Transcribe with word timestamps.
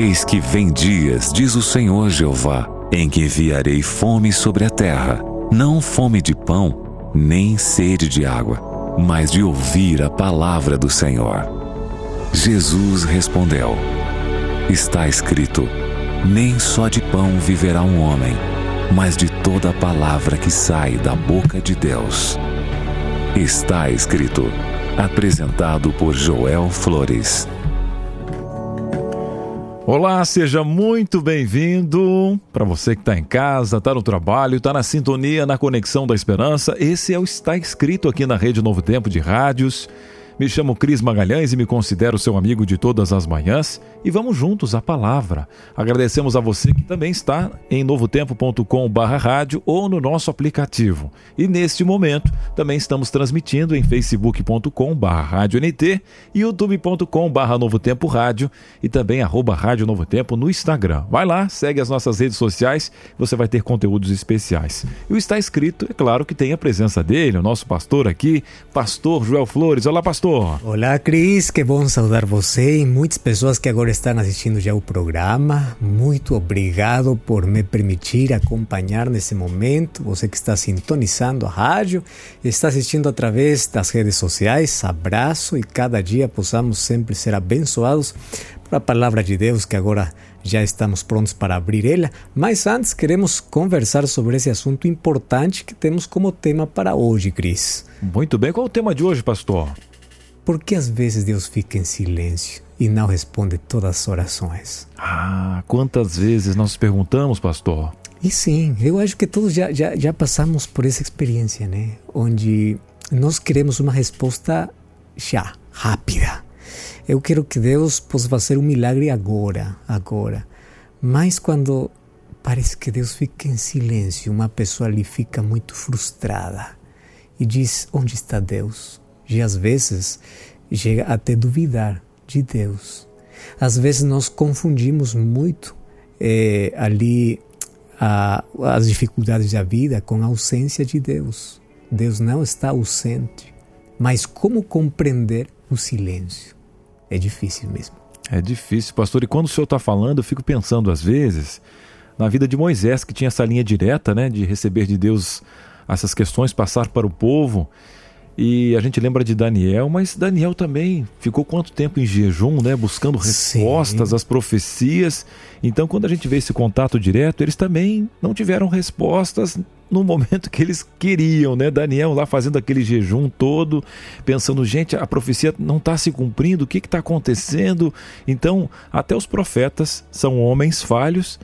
Eis 0.00 0.24
que 0.24 0.40
vem 0.40 0.72
dias, 0.72 1.30
diz 1.30 1.54
o 1.54 1.60
Senhor 1.60 2.08
Jeová, 2.08 2.66
em 2.90 3.06
que 3.06 3.20
enviarei 3.20 3.82
fome 3.82 4.32
sobre 4.32 4.64
a 4.64 4.70
terra, 4.70 5.22
não 5.52 5.78
fome 5.78 6.22
de 6.22 6.34
pão, 6.34 7.10
nem 7.14 7.58
sede 7.58 8.08
de 8.08 8.24
água, 8.24 8.96
mas 8.98 9.30
de 9.30 9.42
ouvir 9.42 10.00
a 10.00 10.08
palavra 10.08 10.78
do 10.78 10.88
Senhor. 10.88 11.46
Jesus 12.32 13.04
respondeu: 13.04 13.76
Está 14.70 15.06
escrito: 15.06 15.68
Nem 16.24 16.58
só 16.58 16.88
de 16.88 17.02
pão 17.02 17.38
viverá 17.38 17.82
um 17.82 18.00
homem, 18.00 18.32
mas 18.94 19.18
de 19.18 19.28
toda 19.42 19.68
a 19.68 19.74
palavra 19.74 20.38
que 20.38 20.50
sai 20.50 20.92
da 20.96 21.14
boca 21.14 21.60
de 21.60 21.74
Deus. 21.74 22.38
Está 23.36 23.90
escrito. 23.90 24.50
Apresentado 24.96 25.92
por 25.92 26.14
Joel 26.14 26.70
Flores. 26.70 27.46
Olá, 29.92 30.24
seja 30.24 30.62
muito 30.62 31.20
bem-vindo. 31.20 32.40
Para 32.52 32.64
você 32.64 32.94
que 32.94 33.02
está 33.02 33.18
em 33.18 33.24
casa, 33.24 33.78
está 33.78 33.92
no 33.92 34.04
trabalho, 34.04 34.58
está 34.58 34.72
na 34.72 34.84
sintonia, 34.84 35.44
na 35.44 35.58
conexão 35.58 36.06
da 36.06 36.14
esperança, 36.14 36.76
esse 36.78 37.12
é 37.12 37.18
o 37.18 37.24
Está 37.24 37.56
Escrito 37.56 38.08
aqui 38.08 38.24
na 38.24 38.36
Rede 38.36 38.62
Novo 38.62 38.80
Tempo 38.82 39.10
de 39.10 39.18
Rádios. 39.18 39.88
Me 40.40 40.48
chamo 40.48 40.74
Cris 40.74 41.02
Magalhães 41.02 41.52
e 41.52 41.56
me 41.56 41.66
considero 41.66 42.18
seu 42.18 42.34
amigo 42.34 42.64
de 42.64 42.78
todas 42.78 43.12
as 43.12 43.26
manhãs 43.26 43.78
e 44.02 44.10
vamos 44.10 44.34
juntos 44.34 44.74
à 44.74 44.80
palavra. 44.80 45.46
Agradecemos 45.76 46.34
a 46.34 46.40
você 46.40 46.72
que 46.72 46.80
também 46.80 47.10
está 47.10 47.50
em 47.70 47.84
novotempo.com/rádio 47.84 49.62
ou 49.66 49.86
no 49.86 50.00
nosso 50.00 50.30
aplicativo. 50.30 51.12
E 51.36 51.46
neste 51.46 51.84
momento 51.84 52.32
também 52.56 52.78
estamos 52.78 53.10
transmitindo 53.10 53.76
em 53.76 53.82
facebook.com/radioNT, 53.82 56.00
youtube.com/novotempo 56.34 58.06
rádio 58.06 58.50
e 58.82 58.88
também 58.88 59.20
arroba 59.20 59.54
Rádio 59.54 59.86
Novo 59.86 60.06
Tempo 60.06 60.38
no 60.38 60.48
Instagram. 60.48 61.04
Vai 61.10 61.26
lá, 61.26 61.50
segue 61.50 61.82
as 61.82 61.90
nossas 61.90 62.18
redes 62.18 62.38
sociais, 62.38 62.90
você 63.18 63.36
vai 63.36 63.46
ter 63.46 63.62
conteúdos 63.62 64.10
especiais. 64.10 64.86
E 65.10 65.12
o 65.12 65.18
está 65.18 65.36
escrito, 65.36 65.86
é 65.90 65.92
claro 65.92 66.24
que 66.24 66.34
tem 66.34 66.54
a 66.54 66.56
presença 66.56 67.04
dele, 67.04 67.36
o 67.36 67.42
nosso 67.42 67.66
pastor 67.66 68.08
aqui, 68.08 68.42
pastor 68.72 69.22
Joel 69.22 69.44
Flores. 69.44 69.84
Olá, 69.84 70.02
pastor 70.02 70.29
Olá, 70.62 70.96
Cris, 70.96 71.50
que 71.50 71.64
bom 71.64 71.88
saudar 71.88 72.24
você 72.24 72.78
e 72.78 72.86
muitas 72.86 73.18
pessoas 73.18 73.58
que 73.58 73.68
agora 73.68 73.90
estão 73.90 74.16
assistindo 74.16 74.60
já 74.60 74.72
o 74.72 74.80
programa. 74.80 75.76
Muito 75.80 76.36
obrigado 76.36 77.16
por 77.26 77.44
me 77.46 77.64
permitir 77.64 78.32
acompanhar 78.32 79.10
nesse 79.10 79.34
momento. 79.34 80.04
Você 80.04 80.28
que 80.28 80.36
está 80.36 80.54
sintonizando 80.54 81.46
a 81.46 81.48
rádio, 81.48 82.04
está 82.44 82.68
assistindo 82.68 83.08
através 83.08 83.66
das 83.66 83.90
redes 83.90 84.14
sociais. 84.14 84.84
Abraço 84.84 85.56
e 85.56 85.64
cada 85.64 86.00
dia 86.00 86.28
possamos 86.28 86.78
sempre 86.78 87.16
ser 87.16 87.34
abençoados 87.34 88.14
a 88.70 88.78
palavra 88.78 89.24
de 89.24 89.36
Deus 89.36 89.64
que 89.64 89.74
agora 89.74 90.12
já 90.44 90.62
estamos 90.62 91.02
prontos 91.02 91.32
para 91.32 91.56
abrir 91.56 91.84
ela, 91.84 92.08
mas 92.32 92.68
antes 92.68 92.94
queremos 92.94 93.40
conversar 93.40 94.06
sobre 94.06 94.36
esse 94.36 94.48
assunto 94.48 94.86
importante 94.86 95.64
que 95.64 95.74
temos 95.74 96.06
como 96.06 96.30
tema 96.30 96.68
para 96.68 96.94
hoje, 96.94 97.32
Cris. 97.32 97.84
Muito 98.00 98.38
bem, 98.38 98.52
qual 98.52 98.66
é 98.66 98.68
o 98.68 98.70
tema 98.70 98.94
de 98.94 99.02
hoje, 99.02 99.24
pastor? 99.24 99.68
Por 100.44 100.62
que 100.62 100.74
às 100.74 100.88
vezes 100.88 101.24
Deus 101.24 101.46
fica 101.46 101.78
em 101.78 101.84
silêncio 101.84 102.62
e 102.78 102.88
não 102.88 103.06
responde 103.06 103.58
todas 103.58 103.90
as 103.90 104.08
orações? 104.08 104.88
Ah, 104.96 105.62
quantas 105.66 106.16
vezes 106.16 106.56
nós 106.56 106.76
perguntamos, 106.76 107.38
pastor? 107.38 107.92
E 108.22 108.30
sim, 108.30 108.76
eu 108.80 108.98
acho 108.98 109.16
que 109.16 109.26
todos 109.26 109.52
já, 109.52 109.72
já, 109.72 109.96
já 109.96 110.12
passamos 110.12 110.66
por 110.66 110.84
essa 110.84 111.02
experiência, 111.02 111.66
né? 111.66 111.92
Onde 112.12 112.78
nós 113.10 113.38
queremos 113.38 113.80
uma 113.80 113.92
resposta 113.92 114.68
já, 115.16 115.54
rápida. 115.70 116.44
Eu 117.08 117.20
quero 117.20 117.42
que 117.44 117.58
Deus 117.58 117.98
possa 117.98 118.28
fazer 118.28 118.58
um 118.58 118.62
milagre 118.62 119.10
agora, 119.10 119.76
agora. 119.88 120.46
Mas 121.00 121.38
quando 121.38 121.90
parece 122.42 122.76
que 122.76 122.90
Deus 122.90 123.14
fica 123.14 123.48
em 123.48 123.56
silêncio, 123.56 124.32
uma 124.32 124.48
pessoa 124.48 124.88
ali 124.88 125.02
fica 125.02 125.42
muito 125.42 125.74
frustrada 125.74 126.78
e 127.38 127.46
diz: 127.46 127.88
Onde 127.92 128.14
está 128.14 128.38
Deus? 128.38 129.00
E 129.30 129.40
às 129.40 129.56
vezes 129.56 130.20
chega 130.72 131.04
até 131.04 131.34
duvidar 131.34 132.02
de 132.26 132.42
Deus. 132.42 133.08
Às 133.60 133.78
vezes 133.78 134.02
nós 134.02 134.28
confundimos 134.28 135.14
muito 135.14 135.74
é, 136.20 136.72
ali 136.76 137.40
a, 137.98 138.44
as 138.62 138.88
dificuldades 138.88 139.52
da 139.52 139.62
vida 139.62 140.00
com 140.00 140.22
a 140.22 140.26
ausência 140.26 140.84
de 140.84 141.00
Deus. 141.00 141.60
Deus 141.90 142.20
não 142.20 142.42
está 142.42 142.70
ausente. 142.70 143.54
Mas 143.98 144.24
como 144.24 144.62
compreender 144.62 145.48
o 145.70 145.76
silêncio? 145.76 146.56
É 147.10 147.18
difícil 147.18 147.68
mesmo. 147.70 147.96
É 148.30 148.40
difícil, 148.40 148.94
pastor. 148.94 149.24
E 149.24 149.26
quando 149.26 149.46
o 149.46 149.48
senhor 149.48 149.64
está 149.64 149.78
falando, 149.78 150.18
eu 150.18 150.24
fico 150.24 150.42
pensando 150.42 150.90
às 150.90 151.02
vezes 151.02 151.60
na 152.16 152.28
vida 152.28 152.46
de 152.46 152.56
Moisés, 152.56 153.02
que 153.02 153.14
tinha 153.14 153.28
essa 153.28 153.44
linha 153.44 153.64
direta, 153.64 154.14
né, 154.14 154.28
de 154.28 154.44
receber 154.44 154.86
de 154.86 154.96
Deus 154.98 155.42
essas 155.88 156.14
questões, 156.14 156.52
passar 156.52 156.88
para 156.88 157.06
o 157.06 157.10
povo. 157.10 157.68
E 158.42 158.74
a 158.74 158.80
gente 158.80 158.98
lembra 158.98 159.22
de 159.22 159.34
Daniel, 159.34 159.86
mas 159.90 160.16
Daniel 160.16 160.54
também 160.54 161.06
ficou 161.18 161.44
quanto 161.44 161.70
tempo 161.70 162.00
em 162.00 162.06
jejum, 162.06 162.62
né, 162.62 162.74
buscando 162.74 163.18
respostas 163.18 164.08
Sim. 164.08 164.16
às 164.16 164.24
profecias. 164.24 165.26
Então, 165.62 165.86
quando 165.86 166.06
a 166.06 166.08
gente 166.08 166.26
vê 166.26 166.38
esse 166.38 166.50
contato 166.50 166.98
direto, 166.98 167.42
eles 167.42 167.54
também 167.54 168.08
não 168.22 168.32
tiveram 168.32 168.66
respostas 168.66 169.58
no 169.90 170.02
momento 170.02 170.48
que 170.50 170.62
eles 170.62 170.88
queriam, 170.98 171.54
né? 171.54 171.70
Daniel 171.70 172.14
lá 172.14 172.24
fazendo 172.24 172.56
aquele 172.56 172.82
jejum 172.82 173.28
todo, 173.28 173.84
pensando, 174.24 174.64
gente, 174.64 174.96
a 174.96 175.06
profecia 175.06 175.54
não 175.58 175.76
está 175.76 175.98
se 175.98 176.10
cumprindo, 176.10 176.64
o 176.64 176.66
que 176.66 176.78
está 176.78 177.00
acontecendo? 177.00 177.92
Então, 178.26 178.70
até 178.90 179.14
os 179.14 179.26
profetas 179.26 180.02
são 180.10 180.40
homens 180.40 180.82
falhos, 180.82 181.38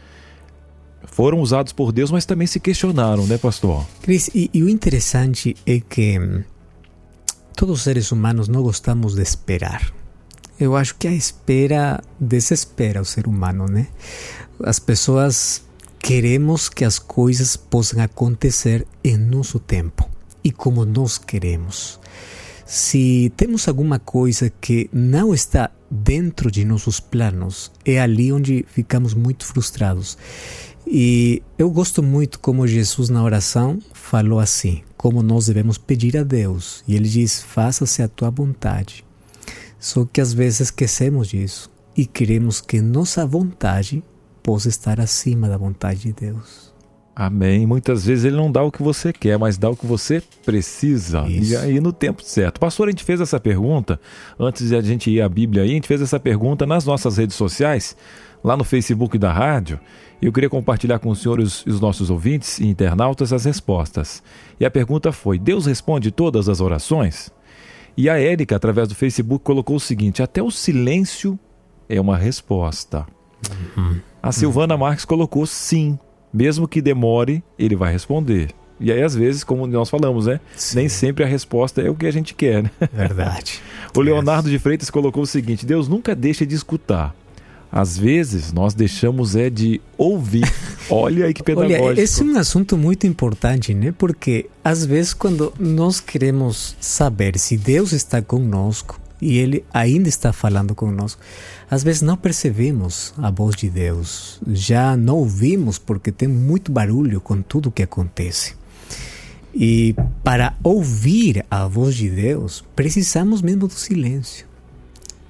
foram 1.04 1.40
usados 1.40 1.74
por 1.74 1.92
Deus, 1.92 2.10
mas 2.10 2.24
também 2.24 2.46
se 2.46 2.58
questionaram, 2.58 3.26
né, 3.26 3.36
pastor? 3.36 3.84
Cris, 4.00 4.30
e, 4.34 4.48
e 4.54 4.62
o 4.62 4.68
interessante 4.70 5.54
é 5.66 5.78
que 5.78 6.18
Todos 7.56 7.78
os 7.78 7.84
seres 7.84 8.12
humanos 8.12 8.48
não 8.48 8.62
gostamos 8.62 9.14
de 9.14 9.22
esperar. 9.22 9.90
Eu 10.60 10.76
acho 10.76 10.94
que 10.96 11.08
a 11.08 11.12
espera 11.12 12.04
desespera 12.20 13.00
o 13.00 13.04
ser 13.04 13.26
humano, 13.26 13.64
né? 13.64 13.88
As 14.62 14.78
pessoas 14.78 15.62
queremos 15.98 16.68
que 16.68 16.84
as 16.84 16.98
coisas 16.98 17.56
possam 17.56 18.02
acontecer 18.02 18.86
em 19.02 19.16
nosso 19.16 19.58
tempo 19.58 20.06
e 20.44 20.52
como 20.52 20.84
nós 20.84 21.16
queremos. 21.16 21.98
Se 22.66 23.32
temos 23.38 23.66
alguma 23.66 23.98
coisa 23.98 24.52
que 24.60 24.90
não 24.92 25.32
está 25.32 25.70
dentro 25.90 26.50
de 26.50 26.62
nossos 26.62 27.00
planos, 27.00 27.72
é 27.86 27.98
ali 27.98 28.30
onde 28.30 28.66
ficamos 28.68 29.14
muito 29.14 29.46
frustrados. 29.46 30.18
E 30.86 31.42
eu 31.56 31.70
gosto 31.70 32.02
muito 32.02 32.38
como 32.38 32.66
Jesus 32.66 33.08
na 33.08 33.22
oração 33.22 33.78
falou 33.94 34.40
assim: 34.40 34.82
como 34.96 35.22
nós 35.22 35.46
devemos 35.46 35.78
pedir 35.78 36.16
a 36.16 36.22
Deus. 36.22 36.82
E 36.86 36.94
ele 36.94 37.08
diz: 37.08 37.42
faça-se 37.42 38.02
a 38.02 38.08
tua 38.08 38.30
vontade. 38.30 39.04
Só 39.78 40.04
que 40.04 40.20
às 40.20 40.32
vezes 40.32 40.60
esquecemos 40.60 41.28
disso 41.28 41.70
e 41.96 42.06
queremos 42.06 42.60
que 42.60 42.80
nossa 42.80 43.26
vontade 43.26 44.02
possa 44.42 44.68
estar 44.68 45.00
acima 45.00 45.48
da 45.48 45.56
vontade 45.56 46.00
de 46.00 46.12
Deus. 46.12 46.74
Amém. 47.18 47.66
Muitas 47.66 48.04
vezes 48.04 48.26
ele 48.26 48.36
não 48.36 48.52
dá 48.52 48.62
o 48.62 48.70
que 48.70 48.82
você 48.82 49.10
quer, 49.10 49.38
mas 49.38 49.56
dá 49.56 49.70
o 49.70 49.76
que 49.76 49.86
você 49.86 50.22
precisa. 50.44 51.26
Isso. 51.26 51.54
E 51.54 51.56
aí 51.56 51.80
no 51.80 51.90
tempo 51.90 52.22
certo. 52.22 52.60
Pastor, 52.60 52.88
a 52.88 52.90
gente 52.90 53.04
fez 53.04 53.22
essa 53.22 53.40
pergunta, 53.40 53.98
antes 54.38 54.68
de 54.68 54.76
a 54.76 54.82
gente 54.82 55.10
ir 55.10 55.22
à 55.22 55.28
Bíblia 55.28 55.62
aí, 55.62 55.70
a 55.70 55.72
gente 55.72 55.88
fez 55.88 56.02
essa 56.02 56.20
pergunta 56.20 56.66
nas 56.66 56.84
nossas 56.84 57.16
redes 57.16 57.34
sociais, 57.34 57.96
lá 58.46 58.56
no 58.56 58.62
Facebook 58.62 59.18
da 59.18 59.32
rádio. 59.32 59.80
Eu 60.22 60.32
queria 60.32 60.48
compartilhar 60.48 61.00
com 61.00 61.10
os 61.10 61.20
senhores 61.20 61.64
e 61.66 61.70
os 61.70 61.80
nossos 61.80 62.10
ouvintes 62.10 62.60
e 62.60 62.66
internautas 62.66 63.32
as 63.32 63.44
respostas. 63.44 64.22
E 64.58 64.64
a 64.64 64.70
pergunta 64.70 65.10
foi: 65.10 65.36
Deus 65.36 65.66
responde 65.66 66.12
todas 66.12 66.48
as 66.48 66.60
orações? 66.60 67.30
E 67.96 68.08
a 68.08 68.18
Érica, 68.18 68.54
através 68.54 68.88
do 68.88 68.94
Facebook, 68.94 69.44
colocou 69.44 69.76
o 69.76 69.80
seguinte: 69.80 70.22
até 70.22 70.40
o 70.40 70.50
silêncio 70.50 71.36
é 71.88 72.00
uma 72.00 72.16
resposta. 72.16 73.04
Uhum. 73.76 74.00
A 74.22 74.30
Silvana. 74.30 74.76
Marques 74.76 75.04
colocou 75.04 75.44
sim, 75.44 75.98
mesmo 76.32 76.68
que 76.68 76.80
demore, 76.80 77.42
ele 77.58 77.74
vai 77.74 77.92
responder. 77.92 78.50
E 78.78 78.92
aí, 78.92 79.02
às 79.02 79.14
vezes, 79.14 79.42
como 79.42 79.66
nós 79.66 79.90
falamos, 79.90 80.26
né? 80.26 80.38
Sim. 80.54 80.76
Nem 80.76 80.88
sempre 80.88 81.24
a 81.24 81.26
resposta 81.26 81.82
é 81.82 81.90
o 81.90 81.94
que 81.94 82.06
a 82.06 82.10
gente 82.10 82.32
quer, 82.34 82.62
né? 82.62 82.70
Verdade. 82.92 83.60
o 83.96 84.00
Leonardo 84.00 84.48
de 84.48 84.58
Freitas 84.58 84.88
colocou 84.88 85.24
o 85.24 85.26
seguinte: 85.26 85.66
Deus 85.66 85.88
nunca 85.88 86.14
deixa 86.14 86.46
de 86.46 86.54
escutar 86.54 87.14
às 87.76 87.98
vezes 87.98 88.54
nós 88.54 88.72
deixamos 88.72 89.36
é 89.36 89.50
de 89.50 89.82
ouvir. 89.98 90.50
Olha 90.88 91.26
aí 91.26 91.34
que 91.34 91.42
pedagógico. 91.42 91.84
Olha, 91.84 92.00
esse 92.00 92.22
é 92.22 92.24
um 92.24 92.38
assunto 92.38 92.74
muito 92.74 93.06
importante, 93.06 93.74
né? 93.74 93.92
Porque 93.92 94.48
às 94.64 94.86
vezes 94.86 95.12
quando 95.12 95.52
nós 95.58 96.00
queremos 96.00 96.74
saber 96.80 97.38
se 97.38 97.54
Deus 97.54 97.92
está 97.92 98.22
conosco 98.22 98.98
e 99.20 99.36
Ele 99.36 99.62
ainda 99.74 100.08
está 100.08 100.32
falando 100.32 100.74
conosco, 100.74 101.20
às 101.70 101.84
vezes 101.84 102.00
não 102.00 102.16
percebemos 102.16 103.12
a 103.18 103.30
voz 103.30 103.54
de 103.54 103.68
Deus, 103.68 104.40
já 104.48 104.96
não 104.96 105.16
ouvimos 105.16 105.78
porque 105.78 106.10
tem 106.10 106.28
muito 106.28 106.72
barulho 106.72 107.20
com 107.20 107.42
tudo 107.42 107.70
que 107.70 107.82
acontece. 107.82 108.54
E 109.54 109.94
para 110.24 110.54
ouvir 110.64 111.44
a 111.50 111.68
voz 111.68 111.94
de 111.94 112.08
Deus, 112.08 112.64
precisamos 112.74 113.42
mesmo 113.42 113.66
do 113.66 113.74
silêncio 113.74 114.46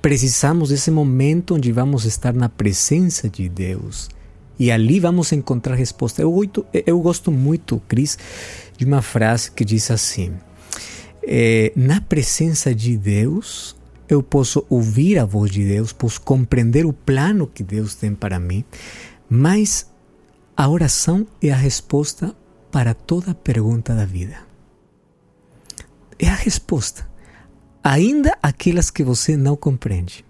precisamos 0.06 0.68
desse 0.68 0.88
momento 0.88 1.56
onde 1.56 1.72
vamos 1.72 2.04
estar 2.04 2.32
na 2.32 2.48
presença 2.48 3.28
de 3.28 3.48
Deus. 3.48 4.08
E 4.56 4.70
ali 4.70 5.00
vamos 5.00 5.32
encontrar 5.32 5.74
resposta. 5.74 6.22
Eu, 6.22 6.32
eu 6.86 7.00
gosto 7.00 7.32
muito, 7.32 7.82
Cris, 7.88 8.16
de 8.76 8.84
uma 8.84 9.02
frase 9.02 9.50
que 9.50 9.64
diz 9.64 9.90
assim: 9.90 10.32
é, 11.24 11.72
Na 11.74 12.00
presença 12.00 12.72
de 12.72 12.96
Deus, 12.96 13.74
eu 14.08 14.22
posso 14.22 14.64
ouvir 14.70 15.18
a 15.18 15.24
voz 15.24 15.50
de 15.50 15.64
Deus, 15.64 15.92
posso 15.92 16.20
compreender 16.20 16.86
o 16.86 16.92
plano 16.92 17.44
que 17.44 17.64
Deus 17.64 17.96
tem 17.96 18.14
para 18.14 18.38
mim, 18.38 18.64
mas 19.28 19.90
a 20.56 20.68
oração 20.68 21.26
é 21.42 21.50
a 21.50 21.56
resposta 21.56 22.32
para 22.70 22.94
toda 22.94 23.34
pergunta 23.34 23.92
da 23.92 24.04
vida. 24.04 24.36
É 26.16 26.28
a 26.28 26.34
resposta, 26.36 27.10
ainda 27.86 28.36
aquelas 28.42 28.90
que 28.90 29.04
você 29.04 29.36
não 29.36 29.54
compreende. 29.54 30.24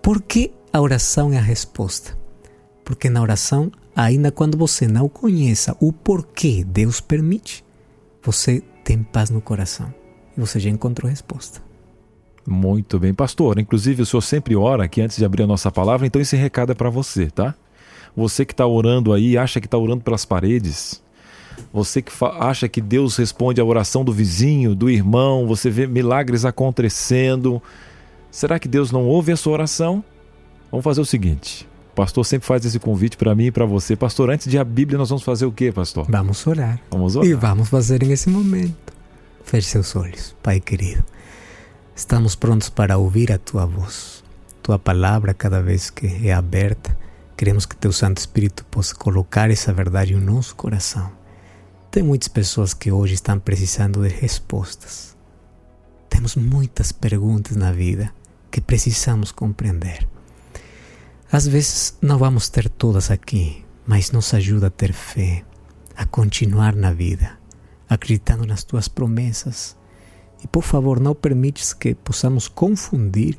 Por 0.00 0.22
que 0.22 0.52
a 0.72 0.80
oração 0.80 1.32
é 1.32 1.36
a 1.36 1.40
resposta? 1.40 2.16
Porque 2.84 3.10
na 3.10 3.20
oração, 3.20 3.72
ainda 3.96 4.30
quando 4.30 4.56
você 4.56 4.86
não 4.86 5.08
conheça 5.08 5.76
o 5.80 5.92
porquê 5.92 6.64
Deus 6.64 7.00
permite, 7.00 7.64
você 8.22 8.62
tem 8.84 9.02
paz 9.02 9.28
no 9.28 9.40
coração 9.40 9.92
e 10.36 10.40
você 10.40 10.60
já 10.60 10.70
encontrou 10.70 11.10
resposta. 11.10 11.60
Muito 12.46 12.96
bem, 12.96 13.12
pastor. 13.12 13.58
Inclusive, 13.58 14.02
o 14.02 14.06
senhor 14.06 14.20
sempre 14.20 14.54
ora 14.54 14.84
aqui 14.84 15.00
antes 15.00 15.16
de 15.16 15.24
abrir 15.24 15.42
a 15.42 15.48
nossa 15.48 15.70
palavra, 15.70 16.06
então 16.06 16.22
esse 16.22 16.36
recado 16.36 16.70
é 16.70 16.76
para 16.76 16.90
você, 16.90 17.28
tá? 17.28 17.56
Você 18.16 18.44
que 18.44 18.52
está 18.52 18.66
orando 18.68 19.12
aí, 19.12 19.36
acha 19.36 19.60
que 19.60 19.66
está 19.66 19.78
orando 19.78 20.04
pelas 20.04 20.24
paredes. 20.24 21.02
Você 21.72 22.02
que 22.02 22.12
acha 22.38 22.68
que 22.68 22.80
Deus 22.80 23.16
responde 23.16 23.60
a 23.60 23.64
oração 23.64 24.04
do 24.04 24.12
vizinho, 24.12 24.74
do 24.74 24.88
irmão, 24.88 25.46
você 25.46 25.70
vê 25.70 25.86
milagres 25.86 26.44
acontecendo. 26.44 27.62
Será 28.30 28.58
que 28.58 28.68
Deus 28.68 28.90
não 28.90 29.04
ouve 29.06 29.32
a 29.32 29.36
sua 29.36 29.52
oração? 29.52 30.02
Vamos 30.70 30.84
fazer 30.84 31.00
o 31.00 31.04
seguinte: 31.04 31.68
o 31.92 31.94
pastor 31.94 32.24
sempre 32.24 32.46
faz 32.46 32.64
esse 32.64 32.78
convite 32.78 33.16
para 33.16 33.34
mim 33.34 33.46
e 33.46 33.50
para 33.50 33.66
você. 33.66 33.94
Pastor, 33.94 34.30
antes 34.30 34.50
de 34.50 34.58
a 34.58 34.64
Bíblia, 34.64 34.98
nós 34.98 35.10
vamos 35.10 35.22
fazer 35.22 35.44
o 35.44 35.52
quê, 35.52 35.70
pastor? 35.70 36.06
Vamos 36.08 36.46
orar. 36.46 36.80
Vamos 36.90 37.16
orar. 37.16 37.28
E 37.28 37.34
vamos 37.34 37.68
fazer 37.68 38.02
nesse 38.02 38.30
momento. 38.30 38.92
Feche 39.44 39.68
seus 39.68 39.94
olhos, 39.94 40.34
Pai 40.42 40.60
querido. 40.60 41.04
Estamos 41.94 42.34
prontos 42.34 42.70
para 42.70 42.96
ouvir 42.96 43.30
a 43.30 43.38
tua 43.38 43.66
voz. 43.66 44.24
Tua 44.62 44.78
palavra, 44.78 45.34
cada 45.34 45.60
vez 45.60 45.90
que 45.90 46.26
é 46.26 46.32
aberta, 46.32 46.96
queremos 47.36 47.66
que 47.66 47.76
teu 47.76 47.92
Santo 47.92 48.18
Espírito 48.18 48.64
possa 48.66 48.94
colocar 48.94 49.50
essa 49.50 49.72
verdade 49.72 50.14
no 50.14 50.34
nosso 50.34 50.56
coração. 50.56 51.10
Tem 51.92 52.02
muitas 52.02 52.28
pessoas 52.28 52.72
que 52.72 52.90
hoje 52.90 53.12
estão 53.12 53.38
precisando 53.38 54.00
de 54.00 54.08
respostas. 54.08 55.14
Temos 56.08 56.36
muitas 56.36 56.90
perguntas 56.90 57.54
na 57.54 57.70
vida 57.70 58.10
que 58.50 58.62
precisamos 58.62 59.30
compreender. 59.30 60.08
Às 61.30 61.46
vezes 61.46 61.98
não 62.00 62.16
vamos 62.16 62.48
ter 62.48 62.70
todas 62.70 63.10
aqui, 63.10 63.62
mas 63.86 64.10
nos 64.10 64.32
ajuda 64.32 64.68
a 64.68 64.70
ter 64.70 64.94
fé, 64.94 65.44
a 65.94 66.06
continuar 66.06 66.74
na 66.74 66.94
vida, 66.94 67.38
acreditando 67.86 68.46
nas 68.46 68.64
tuas 68.64 68.88
promessas. 68.88 69.76
E 70.42 70.48
por 70.48 70.62
favor, 70.62 70.98
não 70.98 71.14
permites 71.14 71.74
que 71.74 71.94
possamos 71.94 72.48
confundir 72.48 73.38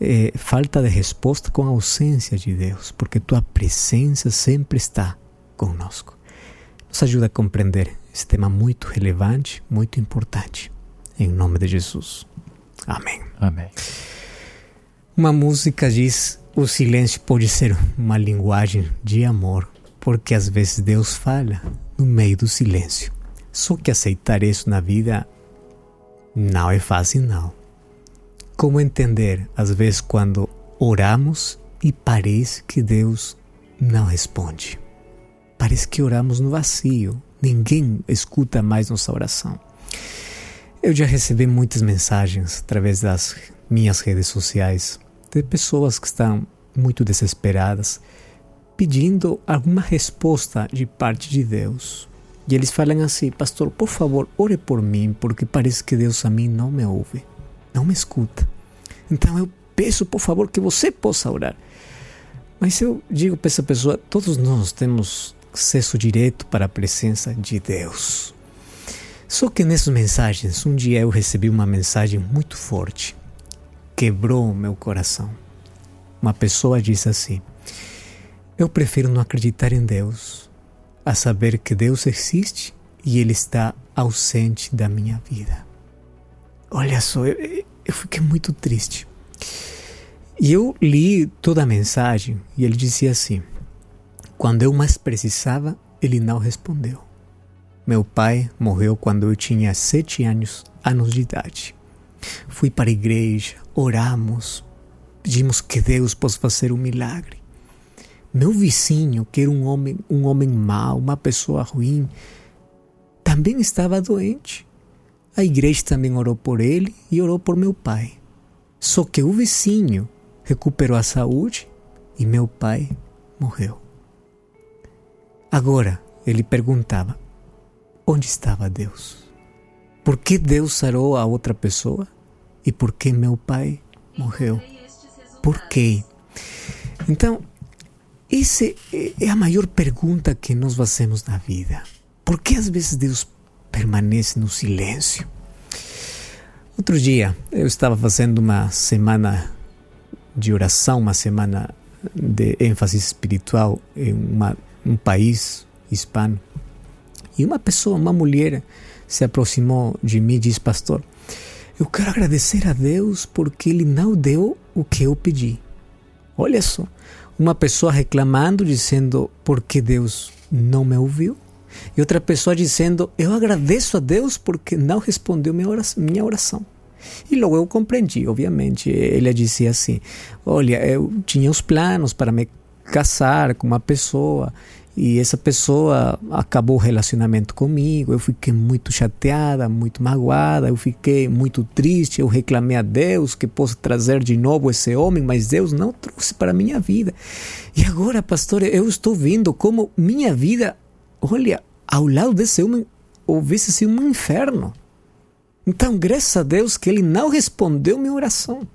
eh, 0.00 0.32
falta 0.34 0.82
de 0.82 0.88
resposta 0.88 1.48
com 1.52 1.64
ausência 1.68 2.36
de 2.36 2.54
Deus, 2.54 2.90
porque 2.90 3.20
tua 3.20 3.40
presença 3.40 4.32
sempre 4.32 4.78
está 4.78 5.16
conosco. 5.56 6.17
Nos 6.88 7.02
ajuda 7.02 7.26
a 7.26 7.28
compreender 7.28 7.94
esse 8.12 8.26
tema 8.26 8.48
muito 8.48 8.88
relevante, 8.88 9.62
muito 9.68 10.00
importante. 10.00 10.72
Em 11.18 11.28
nome 11.28 11.58
de 11.58 11.68
Jesus. 11.68 12.26
Amém. 12.86 13.20
Amém. 13.38 13.68
Uma 15.16 15.32
música 15.32 15.90
diz 15.90 16.40
o 16.54 16.66
silêncio 16.66 17.20
pode 17.20 17.48
ser 17.48 17.76
uma 17.96 18.18
linguagem 18.18 18.90
de 19.02 19.24
amor, 19.24 19.68
porque 20.00 20.34
às 20.34 20.48
vezes 20.48 20.80
Deus 20.80 21.14
fala 21.14 21.62
no 21.96 22.04
meio 22.04 22.36
do 22.36 22.48
silêncio. 22.48 23.12
Só 23.52 23.76
que 23.76 23.90
aceitar 23.90 24.42
isso 24.42 24.68
na 24.68 24.80
vida 24.80 25.26
não 26.34 26.70
é 26.70 26.78
fácil, 26.78 27.22
não. 27.22 27.52
Como 28.56 28.80
entender, 28.80 29.48
às 29.56 29.72
vezes, 29.72 30.00
quando 30.00 30.48
oramos 30.78 31.58
e 31.82 31.92
parece 31.92 32.62
que 32.64 32.82
Deus 32.82 33.36
não 33.80 34.04
responde? 34.04 34.78
Parece 35.58 35.88
que 35.88 36.00
oramos 36.00 36.38
no 36.38 36.50
vazio, 36.50 37.20
ninguém 37.42 37.98
escuta 38.06 38.62
mais 38.62 38.88
nossa 38.88 39.12
oração. 39.12 39.58
Eu 40.80 40.94
já 40.94 41.04
recebi 41.04 41.46
muitas 41.46 41.82
mensagens 41.82 42.60
através 42.60 43.00
das 43.00 43.34
minhas 43.68 44.00
redes 44.00 44.28
sociais 44.28 45.00
de 45.30 45.42
pessoas 45.42 45.98
que 45.98 46.06
estão 46.06 46.46
muito 46.74 47.04
desesperadas, 47.04 48.00
pedindo 48.76 49.40
alguma 49.44 49.80
resposta 49.80 50.68
de 50.72 50.86
parte 50.86 51.28
de 51.28 51.42
Deus. 51.42 52.08
E 52.48 52.54
eles 52.54 52.70
falam 52.70 53.02
assim: 53.02 53.30
Pastor, 53.30 53.70
por 53.70 53.88
favor, 53.88 54.28
ore 54.38 54.56
por 54.56 54.80
mim, 54.80 55.14
porque 55.18 55.44
parece 55.44 55.82
que 55.82 55.96
Deus 55.96 56.24
a 56.24 56.30
mim 56.30 56.48
não 56.48 56.70
me 56.70 56.84
ouve, 56.84 57.24
não 57.74 57.84
me 57.84 57.92
escuta. 57.92 58.48
Então 59.10 59.36
eu 59.36 59.50
peço, 59.74 60.06
por 60.06 60.20
favor, 60.20 60.48
que 60.48 60.60
você 60.60 60.90
possa 60.90 61.30
orar. 61.30 61.56
Mas 62.60 62.80
eu 62.80 63.02
digo 63.10 63.36
para 63.36 63.48
essa 63.48 63.62
pessoa: 63.62 63.98
todos 63.98 64.36
nós 64.36 64.72
temos 64.72 65.36
acesso 65.52 65.98
direto 65.98 66.46
para 66.46 66.64
a 66.64 66.68
presença 66.68 67.34
de 67.34 67.60
Deus. 67.60 68.34
Só 69.26 69.50
que 69.50 69.64
nessas 69.64 69.92
mensagens, 69.92 70.64
um 70.64 70.74
dia 70.74 71.00
eu 71.00 71.08
recebi 71.08 71.50
uma 71.50 71.66
mensagem 71.66 72.18
muito 72.18 72.56
forte 72.56 73.16
quebrou 73.98 74.54
meu 74.54 74.76
coração. 74.76 75.28
Uma 76.22 76.32
pessoa 76.32 76.80
disse 76.80 77.08
assim: 77.08 77.42
Eu 78.56 78.68
prefiro 78.68 79.08
não 79.08 79.20
acreditar 79.20 79.72
em 79.72 79.84
Deus, 79.84 80.48
a 81.04 81.16
saber 81.16 81.58
que 81.58 81.74
Deus 81.74 82.06
existe 82.06 82.72
e 83.04 83.18
Ele 83.18 83.32
está 83.32 83.74
ausente 83.96 84.72
da 84.72 84.88
minha 84.88 85.20
vida. 85.28 85.66
Olha 86.70 87.00
só, 87.00 87.26
eu, 87.26 87.64
eu 87.84 87.92
fiquei 87.92 88.20
muito 88.20 88.52
triste. 88.52 89.08
E 90.40 90.52
eu 90.52 90.76
li 90.80 91.26
toda 91.42 91.64
a 91.64 91.66
mensagem 91.66 92.40
e 92.56 92.64
ele 92.64 92.76
dizia 92.76 93.10
assim: 93.10 93.42
Quando 94.38 94.62
eu 94.62 94.72
mais 94.72 94.96
precisava, 94.96 95.76
ele 96.00 96.20
não 96.20 96.38
respondeu. 96.38 97.02
Meu 97.84 98.04
pai 98.04 98.48
morreu 98.56 98.94
quando 98.94 99.26
eu 99.26 99.34
tinha 99.34 99.74
sete 99.74 100.22
anos, 100.22 100.64
anos 100.84 101.10
de 101.10 101.22
idade. 101.22 101.74
Fui 102.46 102.70
para 102.70 102.88
a 102.88 102.92
igreja, 102.92 103.56
oramos, 103.74 104.64
pedimos 105.24 105.60
que 105.60 105.80
Deus 105.80 106.14
possa 106.14 106.38
fazer 106.38 106.70
um 106.70 106.76
milagre. 106.76 107.42
Meu 108.32 108.52
vizinho, 108.52 109.26
que 109.32 109.40
era 109.40 109.50
um 109.50 109.64
homem, 109.64 109.98
um 110.08 110.24
homem 110.26 110.48
mau, 110.48 110.98
uma 110.98 111.16
pessoa 111.16 111.64
ruim, 111.64 112.08
também 113.24 113.60
estava 113.60 114.00
doente. 114.00 114.64
A 115.36 115.42
igreja 115.42 115.82
também 115.82 116.16
orou 116.16 116.36
por 116.36 116.60
ele 116.60 116.94
e 117.10 117.20
orou 117.20 117.40
por 117.40 117.56
meu 117.56 117.74
pai. 117.74 118.12
Só 118.78 119.02
que 119.02 119.20
o 119.20 119.32
vizinho 119.32 120.08
recuperou 120.44 120.96
a 120.96 121.02
saúde 121.02 121.68
e 122.16 122.24
meu 122.24 122.46
pai 122.46 122.88
morreu. 123.40 123.87
Agora 125.50 126.00
ele 126.26 126.42
perguntava: 126.42 127.18
onde 128.06 128.26
estava 128.26 128.68
Deus? 128.68 129.28
Por 130.04 130.16
que 130.16 130.38
Deus 130.38 130.72
sarou 130.72 131.16
a 131.16 131.24
outra 131.24 131.52
pessoa? 131.54 132.06
E 132.64 132.72
por 132.72 132.92
que 132.92 133.12
meu 133.12 133.36
pai 133.36 133.80
morreu? 134.16 134.60
Por 135.42 135.68
quê? 135.68 136.02
Então, 137.08 137.40
essa 138.30 138.64
é 139.20 139.28
a 139.28 139.36
maior 139.36 139.66
pergunta 139.66 140.34
que 140.34 140.54
nós 140.54 140.74
fazemos 140.74 141.24
na 141.24 141.38
vida. 141.38 141.82
Por 142.24 142.40
que 142.40 142.56
às 142.56 142.68
vezes 142.68 142.96
Deus 142.96 143.26
permanece 143.70 144.38
no 144.38 144.48
silêncio? 144.48 145.26
Outro 146.76 147.00
dia, 147.00 147.36
eu 147.50 147.66
estava 147.66 147.96
fazendo 147.96 148.38
uma 148.38 148.70
semana 148.70 149.50
de 150.36 150.52
oração, 150.52 150.98
uma 150.98 151.14
semana 151.14 151.74
de 152.14 152.56
ênfase 152.60 152.96
espiritual 152.96 153.80
em 153.96 154.12
uma, 154.12 154.56
um 154.88 154.96
país 154.96 155.66
hispano. 155.90 156.40
E 157.38 157.44
uma 157.44 157.58
pessoa, 157.58 157.96
uma 157.96 158.12
mulher, 158.12 158.62
se 159.06 159.22
aproximou 159.22 159.96
de 160.02 160.20
mim 160.20 160.34
e 160.34 160.38
disse: 160.38 160.60
Pastor, 160.60 161.02
eu 161.78 161.86
quero 161.86 162.10
agradecer 162.10 162.66
a 162.66 162.72
Deus 162.72 163.26
porque 163.26 163.70
Ele 163.70 163.84
não 163.84 164.14
deu 164.14 164.56
o 164.74 164.82
que 164.82 165.04
eu 165.04 165.14
pedi. 165.14 165.60
Olha 166.36 166.62
só, 166.62 166.86
uma 167.38 167.54
pessoa 167.54 167.92
reclamando, 167.92 168.64
dizendo 168.64 169.30
porque 169.44 169.80
Deus 169.80 170.32
não 170.50 170.84
me 170.84 170.96
ouviu, 170.96 171.36
e 171.96 172.00
outra 172.00 172.20
pessoa 172.20 172.56
dizendo 172.56 173.10
eu 173.18 173.32
agradeço 173.32 173.96
a 173.96 174.00
Deus 174.00 174.38
porque 174.38 174.76
não 174.76 174.98
respondeu 174.98 175.52
minha 175.52 176.24
oração. 176.24 176.64
E 177.30 177.36
logo 177.36 177.56
eu 177.56 177.66
compreendi, 177.66 178.26
obviamente. 178.26 178.90
Ele 178.90 179.32
dizia 179.32 179.70
assim: 179.70 180.00
Olha, 180.44 180.84
eu 180.84 181.12
tinha 181.24 181.48
os 181.48 181.60
planos 181.60 182.12
para 182.12 182.32
me 182.32 182.48
casar 182.90 183.54
com 183.54 183.66
uma 183.66 183.80
pessoa 183.80 184.52
e 185.00 185.20
essa 185.20 185.36
pessoa 185.36 186.18
acabou 186.28 186.74
o 186.74 186.80
relacionamento 186.80 187.54
comigo. 187.54 188.12
Eu 188.12 188.18
fiquei 188.18 188.52
muito 188.52 188.90
chateada, 188.90 189.68
muito 189.68 190.02
magoada, 190.02 190.66
eu 190.66 190.74
fiquei 190.74 191.28
muito 191.28 191.62
triste. 191.72 192.20
Eu 192.20 192.26
reclamei 192.26 192.76
a 192.76 192.82
Deus 192.82 193.36
que 193.36 193.46
possa 193.46 193.76
trazer 193.76 194.24
de 194.24 194.36
novo 194.36 194.68
esse 194.68 194.96
homem, 194.96 195.22
mas 195.22 195.46
Deus 195.46 195.72
não 195.72 195.92
trouxe 195.92 196.34
para 196.34 196.50
a 196.50 196.54
minha 196.54 196.80
vida. 196.80 197.14
E 197.76 197.84
agora, 197.84 198.20
pastor, 198.20 198.64
eu 198.64 198.88
estou 198.88 199.14
vendo 199.14 199.54
como 199.54 199.88
minha 199.96 200.34
vida, 200.34 200.76
olha, 201.20 201.62
ao 201.86 202.08
lado 202.08 202.34
desse 202.34 202.60
homem, 202.60 202.84
houvesse 203.24 203.70
sido 203.70 203.92
um 203.92 204.08
inferno. 204.08 204.72
Então, 205.64 205.96
graças 205.96 206.36
a 206.36 206.42
Deus 206.42 206.76
que 206.76 206.90
ele 206.90 207.02
não 207.02 207.28
respondeu 207.28 207.96
minha 207.98 208.12
oração. 208.12 208.66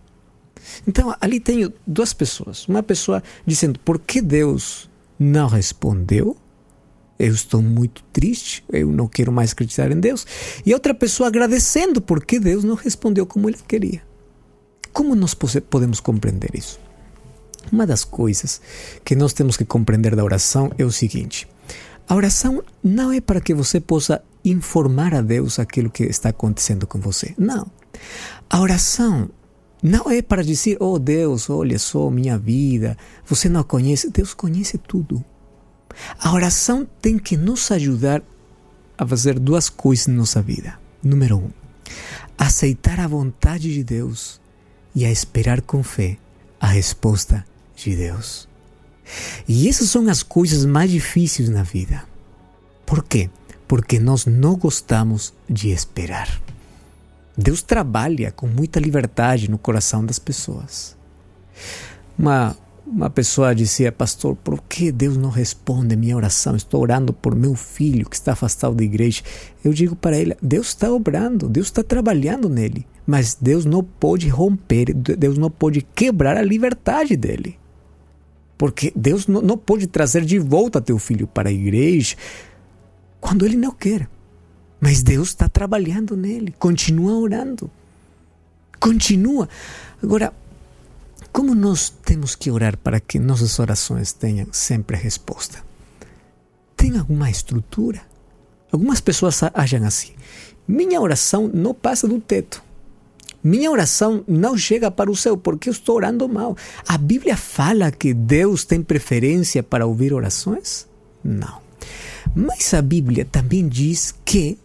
Então, 0.87 1.15
ali 1.19 1.39
tenho 1.39 1.71
duas 1.85 2.13
pessoas. 2.13 2.67
Uma 2.67 2.83
pessoa 2.83 3.23
dizendo: 3.45 3.79
por 3.79 3.99
que 3.99 4.21
Deus 4.21 4.89
não 5.19 5.47
respondeu. 5.47 6.37
Eu 7.17 7.33
estou 7.33 7.61
muito 7.61 8.03
triste, 8.11 8.65
eu 8.71 8.91
não 8.91 9.07
quero 9.07 9.31
mais 9.31 9.51
acreditar 9.51 9.91
em 9.91 9.99
Deus. 9.99 10.25
E 10.65 10.73
outra 10.73 10.93
pessoa 10.93 11.27
agradecendo 11.27 12.01
porque 12.01 12.39
Deus 12.39 12.63
não 12.63 12.75
respondeu 12.75 13.25
como 13.25 13.47
ele 13.47 13.59
queria. 13.67 14.01
Como 14.91 15.15
nós 15.15 15.33
podemos 15.33 15.99
compreender 15.99 16.49
isso? 16.53 16.79
Uma 17.71 17.87
das 17.87 18.03
coisas 18.03 18.61
que 19.05 19.15
nós 19.15 19.31
temos 19.31 19.55
que 19.55 19.63
compreender 19.63 20.15
da 20.15 20.23
oração 20.23 20.71
é 20.77 20.83
o 20.83 20.91
seguinte: 20.91 21.47
a 22.07 22.15
oração 22.15 22.63
não 22.83 23.11
é 23.11 23.21
para 23.21 23.39
que 23.39 23.53
você 23.53 23.79
possa 23.79 24.21
informar 24.43 25.13
a 25.13 25.21
Deus 25.21 25.59
aquilo 25.59 25.89
que 25.89 26.03
está 26.03 26.29
acontecendo 26.29 26.85
com 26.85 26.99
você. 26.99 27.33
Não. 27.37 27.65
A 28.49 28.59
oração 28.59 29.29
não 29.83 30.09
é 30.09 30.21
para 30.21 30.41
dizer, 30.41 30.77
oh 30.79 30.97
Deus, 30.97 31.49
olha 31.49 31.77
só 31.77 32.09
minha 32.09 32.37
vida, 32.37 32.97
você 33.25 33.49
não 33.49 33.65
conhece. 33.65 34.09
Deus 34.09 34.33
conhece 34.33 34.77
tudo. 34.77 35.23
A 36.17 36.31
oração 36.31 36.87
tem 37.01 37.19
que 37.19 37.35
nos 37.35 37.69
ajudar 37.69 38.23
a 38.97 39.05
fazer 39.05 39.37
duas 39.37 39.67
coisas 39.67 40.07
na 40.07 40.13
nossa 40.13 40.41
vida. 40.41 40.79
Número 41.03 41.37
um, 41.37 41.49
aceitar 42.37 42.97
a 43.01 43.07
vontade 43.07 43.73
de 43.73 43.83
Deus 43.83 44.39
e 44.95 45.03
a 45.03 45.11
esperar 45.11 45.61
com 45.61 45.83
fé 45.83 46.17
a 46.61 46.67
resposta 46.67 47.45
de 47.75 47.93
Deus. 47.93 48.47
E 49.45 49.67
essas 49.67 49.89
são 49.89 50.07
as 50.07 50.23
coisas 50.23 50.63
mais 50.63 50.89
difíceis 50.89 51.49
na 51.49 51.61
vida. 51.61 52.05
Por 52.85 53.03
quê? 53.03 53.29
Porque 53.67 53.99
nós 53.99 54.25
não 54.25 54.55
gostamos 54.55 55.33
de 55.49 55.71
esperar. 55.71 56.41
Deus 57.37 57.61
trabalha 57.61 58.31
com 58.31 58.47
muita 58.47 58.79
liberdade 58.79 59.49
no 59.49 59.57
coração 59.57 60.05
das 60.05 60.19
pessoas. 60.19 60.95
Uma, 62.17 62.55
uma 62.85 63.09
pessoa 63.09 63.55
dizia, 63.55 63.91
pastor, 63.91 64.35
por 64.35 64.61
que 64.61 64.91
Deus 64.91 65.17
não 65.17 65.29
responde 65.29 65.95
minha 65.95 66.15
oração? 66.15 66.55
Estou 66.55 66.81
orando 66.81 67.11
por 67.11 67.35
meu 67.35 67.55
filho 67.55 68.07
que 68.07 68.15
está 68.15 68.33
afastado 68.33 68.75
da 68.75 68.83
igreja. 68.83 69.23
Eu 69.63 69.73
digo 69.73 69.95
para 69.95 70.17
ele, 70.17 70.37
Deus 70.41 70.67
está 70.67 70.91
obrando, 70.91 71.49
Deus 71.49 71.67
está 71.67 71.81
trabalhando 71.83 72.47
nele, 72.47 72.85
mas 73.05 73.35
Deus 73.39 73.65
não 73.65 73.83
pode 73.83 74.29
romper, 74.29 74.93
Deus 74.93 75.37
não 75.37 75.49
pode 75.49 75.81
quebrar 75.81 76.37
a 76.37 76.41
liberdade 76.43 77.17
dele. 77.17 77.57
Porque 78.57 78.93
Deus 78.95 79.25
não, 79.25 79.41
não 79.41 79.57
pode 79.57 79.87
trazer 79.87 80.23
de 80.23 80.37
volta 80.37 80.79
teu 80.79 80.99
filho 80.99 81.25
para 81.25 81.49
a 81.49 81.51
igreja 81.51 82.15
quando 83.19 83.43
ele 83.45 83.57
não 83.57 83.71
quer. 83.71 84.07
Mas 84.83 85.01
Deus 85.01 85.29
está 85.29 85.47
trabalhando 85.47 86.17
nele. 86.17 86.53
Continua 86.59 87.13
orando. 87.13 87.71
Continua. 88.81 89.47
Agora, 90.03 90.33
como 91.31 91.55
nós 91.55 91.89
temos 91.89 92.35
que 92.35 92.51
orar 92.51 92.77
para 92.77 92.99
que 92.99 93.17
nossas 93.17 93.57
orações 93.59 94.11
tenham 94.11 94.47
sempre 94.51 94.97
resposta? 94.97 95.63
Tem 96.75 96.97
alguma 96.97 97.29
estrutura? 97.29 98.01
Algumas 98.73 98.99
pessoas 98.99 99.41
acham 99.53 99.85
assim: 99.85 100.11
minha 100.67 100.99
oração 100.99 101.49
não 101.53 101.73
passa 101.73 102.05
do 102.05 102.19
teto. 102.19 102.61
Minha 103.41 103.71
oração 103.71 104.21
não 104.27 104.57
chega 104.57 104.91
para 104.91 105.09
o 105.09 105.15
céu 105.15 105.37
porque 105.37 105.69
eu 105.69 105.71
estou 105.71 105.95
orando 105.95 106.27
mal. 106.27 106.57
A 106.85 106.97
Bíblia 106.97 107.37
fala 107.37 107.89
que 107.89 108.13
Deus 108.13 108.65
tem 108.65 108.83
preferência 108.83 109.63
para 109.63 109.85
ouvir 109.85 110.13
orações? 110.13 110.85
Não. 111.23 111.61
Mas 112.35 112.73
a 112.73 112.81
Bíblia 112.81 113.23
também 113.23 113.65
diz 113.65 114.13
que 114.25 114.57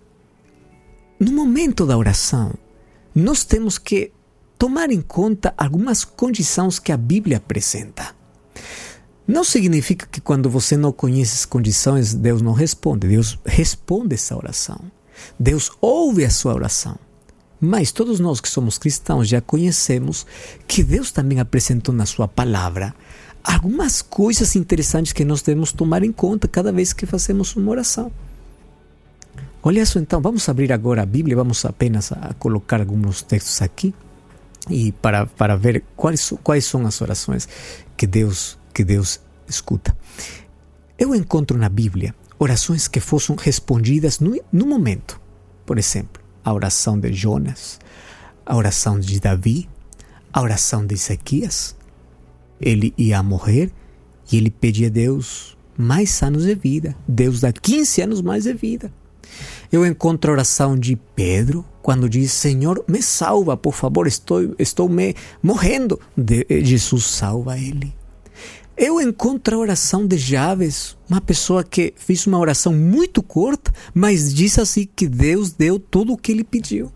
no 1.18 1.32
momento 1.32 1.84
da 1.84 1.96
oração, 1.96 2.54
nós 3.14 3.44
temos 3.44 3.76
que 3.76 4.12
tomar 4.56 4.90
em 4.90 5.00
conta 5.00 5.52
algumas 5.56 6.04
condições 6.04 6.78
que 6.78 6.92
a 6.92 6.96
Bíblia 6.96 7.38
apresenta. 7.38 8.14
Não 9.26 9.44
significa 9.44 10.06
que 10.06 10.20
quando 10.20 10.48
você 10.48 10.76
não 10.76 10.92
conhece 10.92 11.34
as 11.34 11.44
condições, 11.44 12.14
Deus 12.14 12.40
não 12.40 12.52
responde. 12.52 13.08
Deus 13.08 13.38
responde 13.44 14.14
essa 14.14 14.36
oração. 14.36 14.80
Deus 15.38 15.70
ouve 15.80 16.24
a 16.24 16.30
sua 16.30 16.54
oração. 16.54 16.96
Mas 17.60 17.90
todos 17.90 18.20
nós 18.20 18.40
que 18.40 18.48
somos 18.48 18.78
cristãos 18.78 19.28
já 19.28 19.40
conhecemos 19.40 20.24
que 20.66 20.84
Deus 20.84 21.10
também 21.10 21.40
apresentou 21.40 21.94
na 21.94 22.06
sua 22.06 22.28
palavra 22.28 22.94
algumas 23.42 24.00
coisas 24.00 24.54
interessantes 24.54 25.12
que 25.12 25.24
nós 25.24 25.42
devemos 25.42 25.72
tomar 25.72 26.04
em 26.04 26.12
conta 26.12 26.46
cada 26.46 26.70
vez 26.70 26.92
que 26.92 27.04
fazemos 27.06 27.56
uma 27.56 27.70
oração. 27.70 28.12
Olha 29.62 29.84
só 29.84 29.98
então, 29.98 30.20
vamos 30.20 30.48
abrir 30.48 30.72
agora 30.72 31.02
a 31.02 31.06
Bíblia, 31.06 31.36
vamos 31.36 31.64
apenas 31.64 32.12
a 32.12 32.34
colocar 32.38 32.80
alguns 32.80 33.22
textos 33.22 33.60
aqui 33.60 33.92
e 34.70 34.92
para, 34.92 35.26
para 35.26 35.56
ver 35.56 35.84
quais, 35.96 36.32
quais 36.42 36.64
são 36.64 36.86
as 36.86 37.00
orações 37.00 37.48
que 37.96 38.06
Deus 38.06 38.58
que 38.72 38.84
Deus 38.84 39.20
escuta. 39.48 39.96
Eu 40.96 41.12
encontro 41.14 41.58
na 41.58 41.68
Bíblia 41.68 42.14
orações 42.38 42.86
que 42.86 43.00
fossem 43.00 43.34
respondidas 43.36 44.20
no, 44.20 44.40
no 44.52 44.66
momento. 44.66 45.20
Por 45.66 45.78
exemplo, 45.78 46.22
a 46.44 46.52
oração 46.52 46.98
de 46.98 47.12
Jonas, 47.12 47.80
a 48.46 48.54
oração 48.56 49.00
de 49.00 49.18
Davi, 49.18 49.68
a 50.32 50.40
oração 50.40 50.86
de 50.86 50.94
Ezequias. 50.94 51.76
Ele 52.60 52.94
ia 52.96 53.22
morrer 53.22 53.72
e 54.30 54.36
ele 54.36 54.50
pedia 54.50 54.86
a 54.86 54.90
Deus 54.90 55.56
mais 55.76 56.22
anos 56.22 56.44
de 56.44 56.54
vida. 56.54 56.94
Deus 57.06 57.40
dá 57.40 57.52
15 57.52 58.02
anos 58.02 58.22
mais 58.22 58.44
de 58.44 58.54
vida. 58.54 58.92
Eu 59.70 59.84
encontro 59.86 60.30
a 60.30 60.34
oração 60.34 60.78
de 60.78 60.96
Pedro 61.14 61.64
quando 61.82 62.08
diz: 62.08 62.32
Senhor, 62.32 62.84
me 62.88 63.02
salva, 63.02 63.56
por 63.56 63.74
favor, 63.74 64.06
estou, 64.06 64.54
estou 64.58 64.88
me 64.88 65.14
morrendo. 65.42 66.00
De, 66.16 66.46
eh, 66.48 66.64
Jesus 66.64 67.04
salva 67.04 67.58
ele. 67.58 67.94
Eu 68.76 69.00
encontro 69.00 69.56
a 69.56 69.58
oração 69.58 70.06
de 70.06 70.16
Javes, 70.16 70.96
uma 71.10 71.20
pessoa 71.20 71.64
que 71.64 71.92
fez 71.96 72.26
uma 72.28 72.38
oração 72.38 72.72
muito 72.72 73.22
curta, 73.22 73.74
mas 73.92 74.32
diz 74.32 74.56
assim 74.56 74.86
que 74.94 75.08
Deus 75.08 75.50
deu 75.50 75.80
tudo 75.80 76.12
o 76.12 76.16
que 76.16 76.30
ele 76.30 76.44
pediu. 76.44 76.92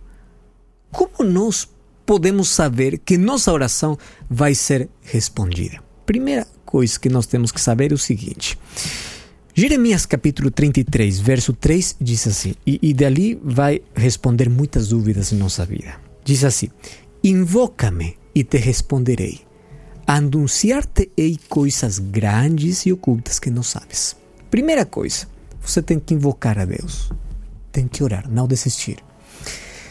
Como 0.92 1.28
nós 1.28 1.68
podemos 2.06 2.50
saber 2.50 2.98
que 2.98 3.18
nossa 3.18 3.52
oração 3.52 3.98
vai 4.30 4.54
ser 4.54 4.88
respondida? 5.00 5.82
Primeira 6.06 6.46
coisa 6.64 7.00
que 7.00 7.08
nós 7.08 7.26
temos 7.26 7.50
que 7.50 7.60
saber 7.60 7.90
é 7.90 7.94
o 7.94 7.98
seguinte: 7.98 8.56
Jeremias 9.54 10.06
capítulo 10.06 10.50
33, 10.50 11.20
verso 11.20 11.52
3 11.52 11.96
diz 12.00 12.26
assim, 12.26 12.54
e, 12.66 12.78
e 12.80 12.94
dali 12.94 13.38
vai 13.44 13.82
responder 13.94 14.48
muitas 14.48 14.88
dúvidas 14.88 15.30
em 15.30 15.36
nossa 15.36 15.66
vida. 15.66 16.00
Diz 16.24 16.42
assim: 16.42 16.70
Invoca-me 17.22 18.16
e 18.34 18.44
te 18.44 18.56
responderei. 18.56 19.42
Anunciar-te-ei 20.06 21.38
coisas 21.50 21.98
grandes 21.98 22.86
e 22.86 22.92
ocultas 22.92 23.38
que 23.38 23.50
não 23.50 23.62
sabes. 23.62 24.16
Primeira 24.50 24.86
coisa, 24.86 25.28
você 25.60 25.82
tem 25.82 26.00
que 26.00 26.14
invocar 26.14 26.58
a 26.58 26.64
Deus. 26.64 27.10
Tem 27.70 27.86
que 27.86 28.02
orar, 28.02 28.30
não 28.30 28.48
desistir. 28.48 29.04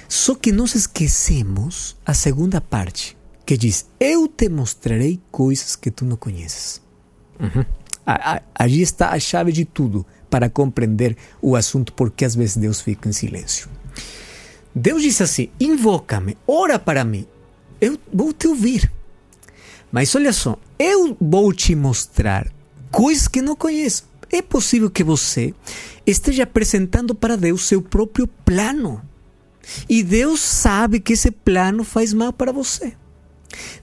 Só 0.09 0.33
que 0.33 0.51
nós 0.51 0.73
esquecemos 0.73 1.95
a 2.03 2.15
segunda 2.15 2.59
parte, 2.59 3.15
que 3.45 3.55
diz: 3.55 3.85
Eu 3.99 4.27
te 4.27 4.49
mostrarei 4.49 5.21
coisas 5.29 5.75
que 5.75 5.91
tu 5.91 6.03
não 6.03 6.17
conheces. 6.17 6.81
Uhum. 7.39 7.63
Allí 8.05 8.81
está 8.81 9.11
a 9.11 9.19
chave 9.19 9.51
de 9.51 9.65
tudo 9.65 10.05
para 10.29 10.49
compreender 10.49 11.17
o 11.41 11.55
assunto 11.55 11.93
porque 11.93 12.25
às 12.25 12.35
vezes 12.35 12.57
Deus 12.57 12.81
fica 12.81 13.07
em 13.07 13.11
silêncio. 13.11 13.69
Deus 14.73 15.01
disse 15.01 15.23
assim: 15.23 15.49
invoca-me, 15.59 16.37
ora 16.47 16.79
para 16.79 17.03
mim, 17.03 17.27
eu 17.79 17.97
vou 18.11 18.33
te 18.33 18.47
ouvir. 18.47 18.91
Mas 19.91 20.15
olha 20.15 20.31
só, 20.31 20.57
eu 20.79 21.15
vou 21.19 21.51
te 21.53 21.75
mostrar 21.75 22.47
coisas 22.89 23.27
que 23.27 23.41
não 23.41 23.55
conheço. 23.55 24.09
É 24.31 24.41
possível 24.41 24.89
que 24.89 25.03
você 25.03 25.53
esteja 26.07 26.43
apresentando 26.43 27.13
para 27.13 27.35
Deus 27.35 27.67
seu 27.67 27.81
próprio 27.81 28.25
plano. 28.25 29.01
E 29.89 30.01
Deus 30.01 30.39
sabe 30.39 30.99
que 30.99 31.13
esse 31.13 31.29
plano 31.29 31.83
faz 31.83 32.13
mal 32.13 32.31
para 32.31 32.53
você. 32.53 32.93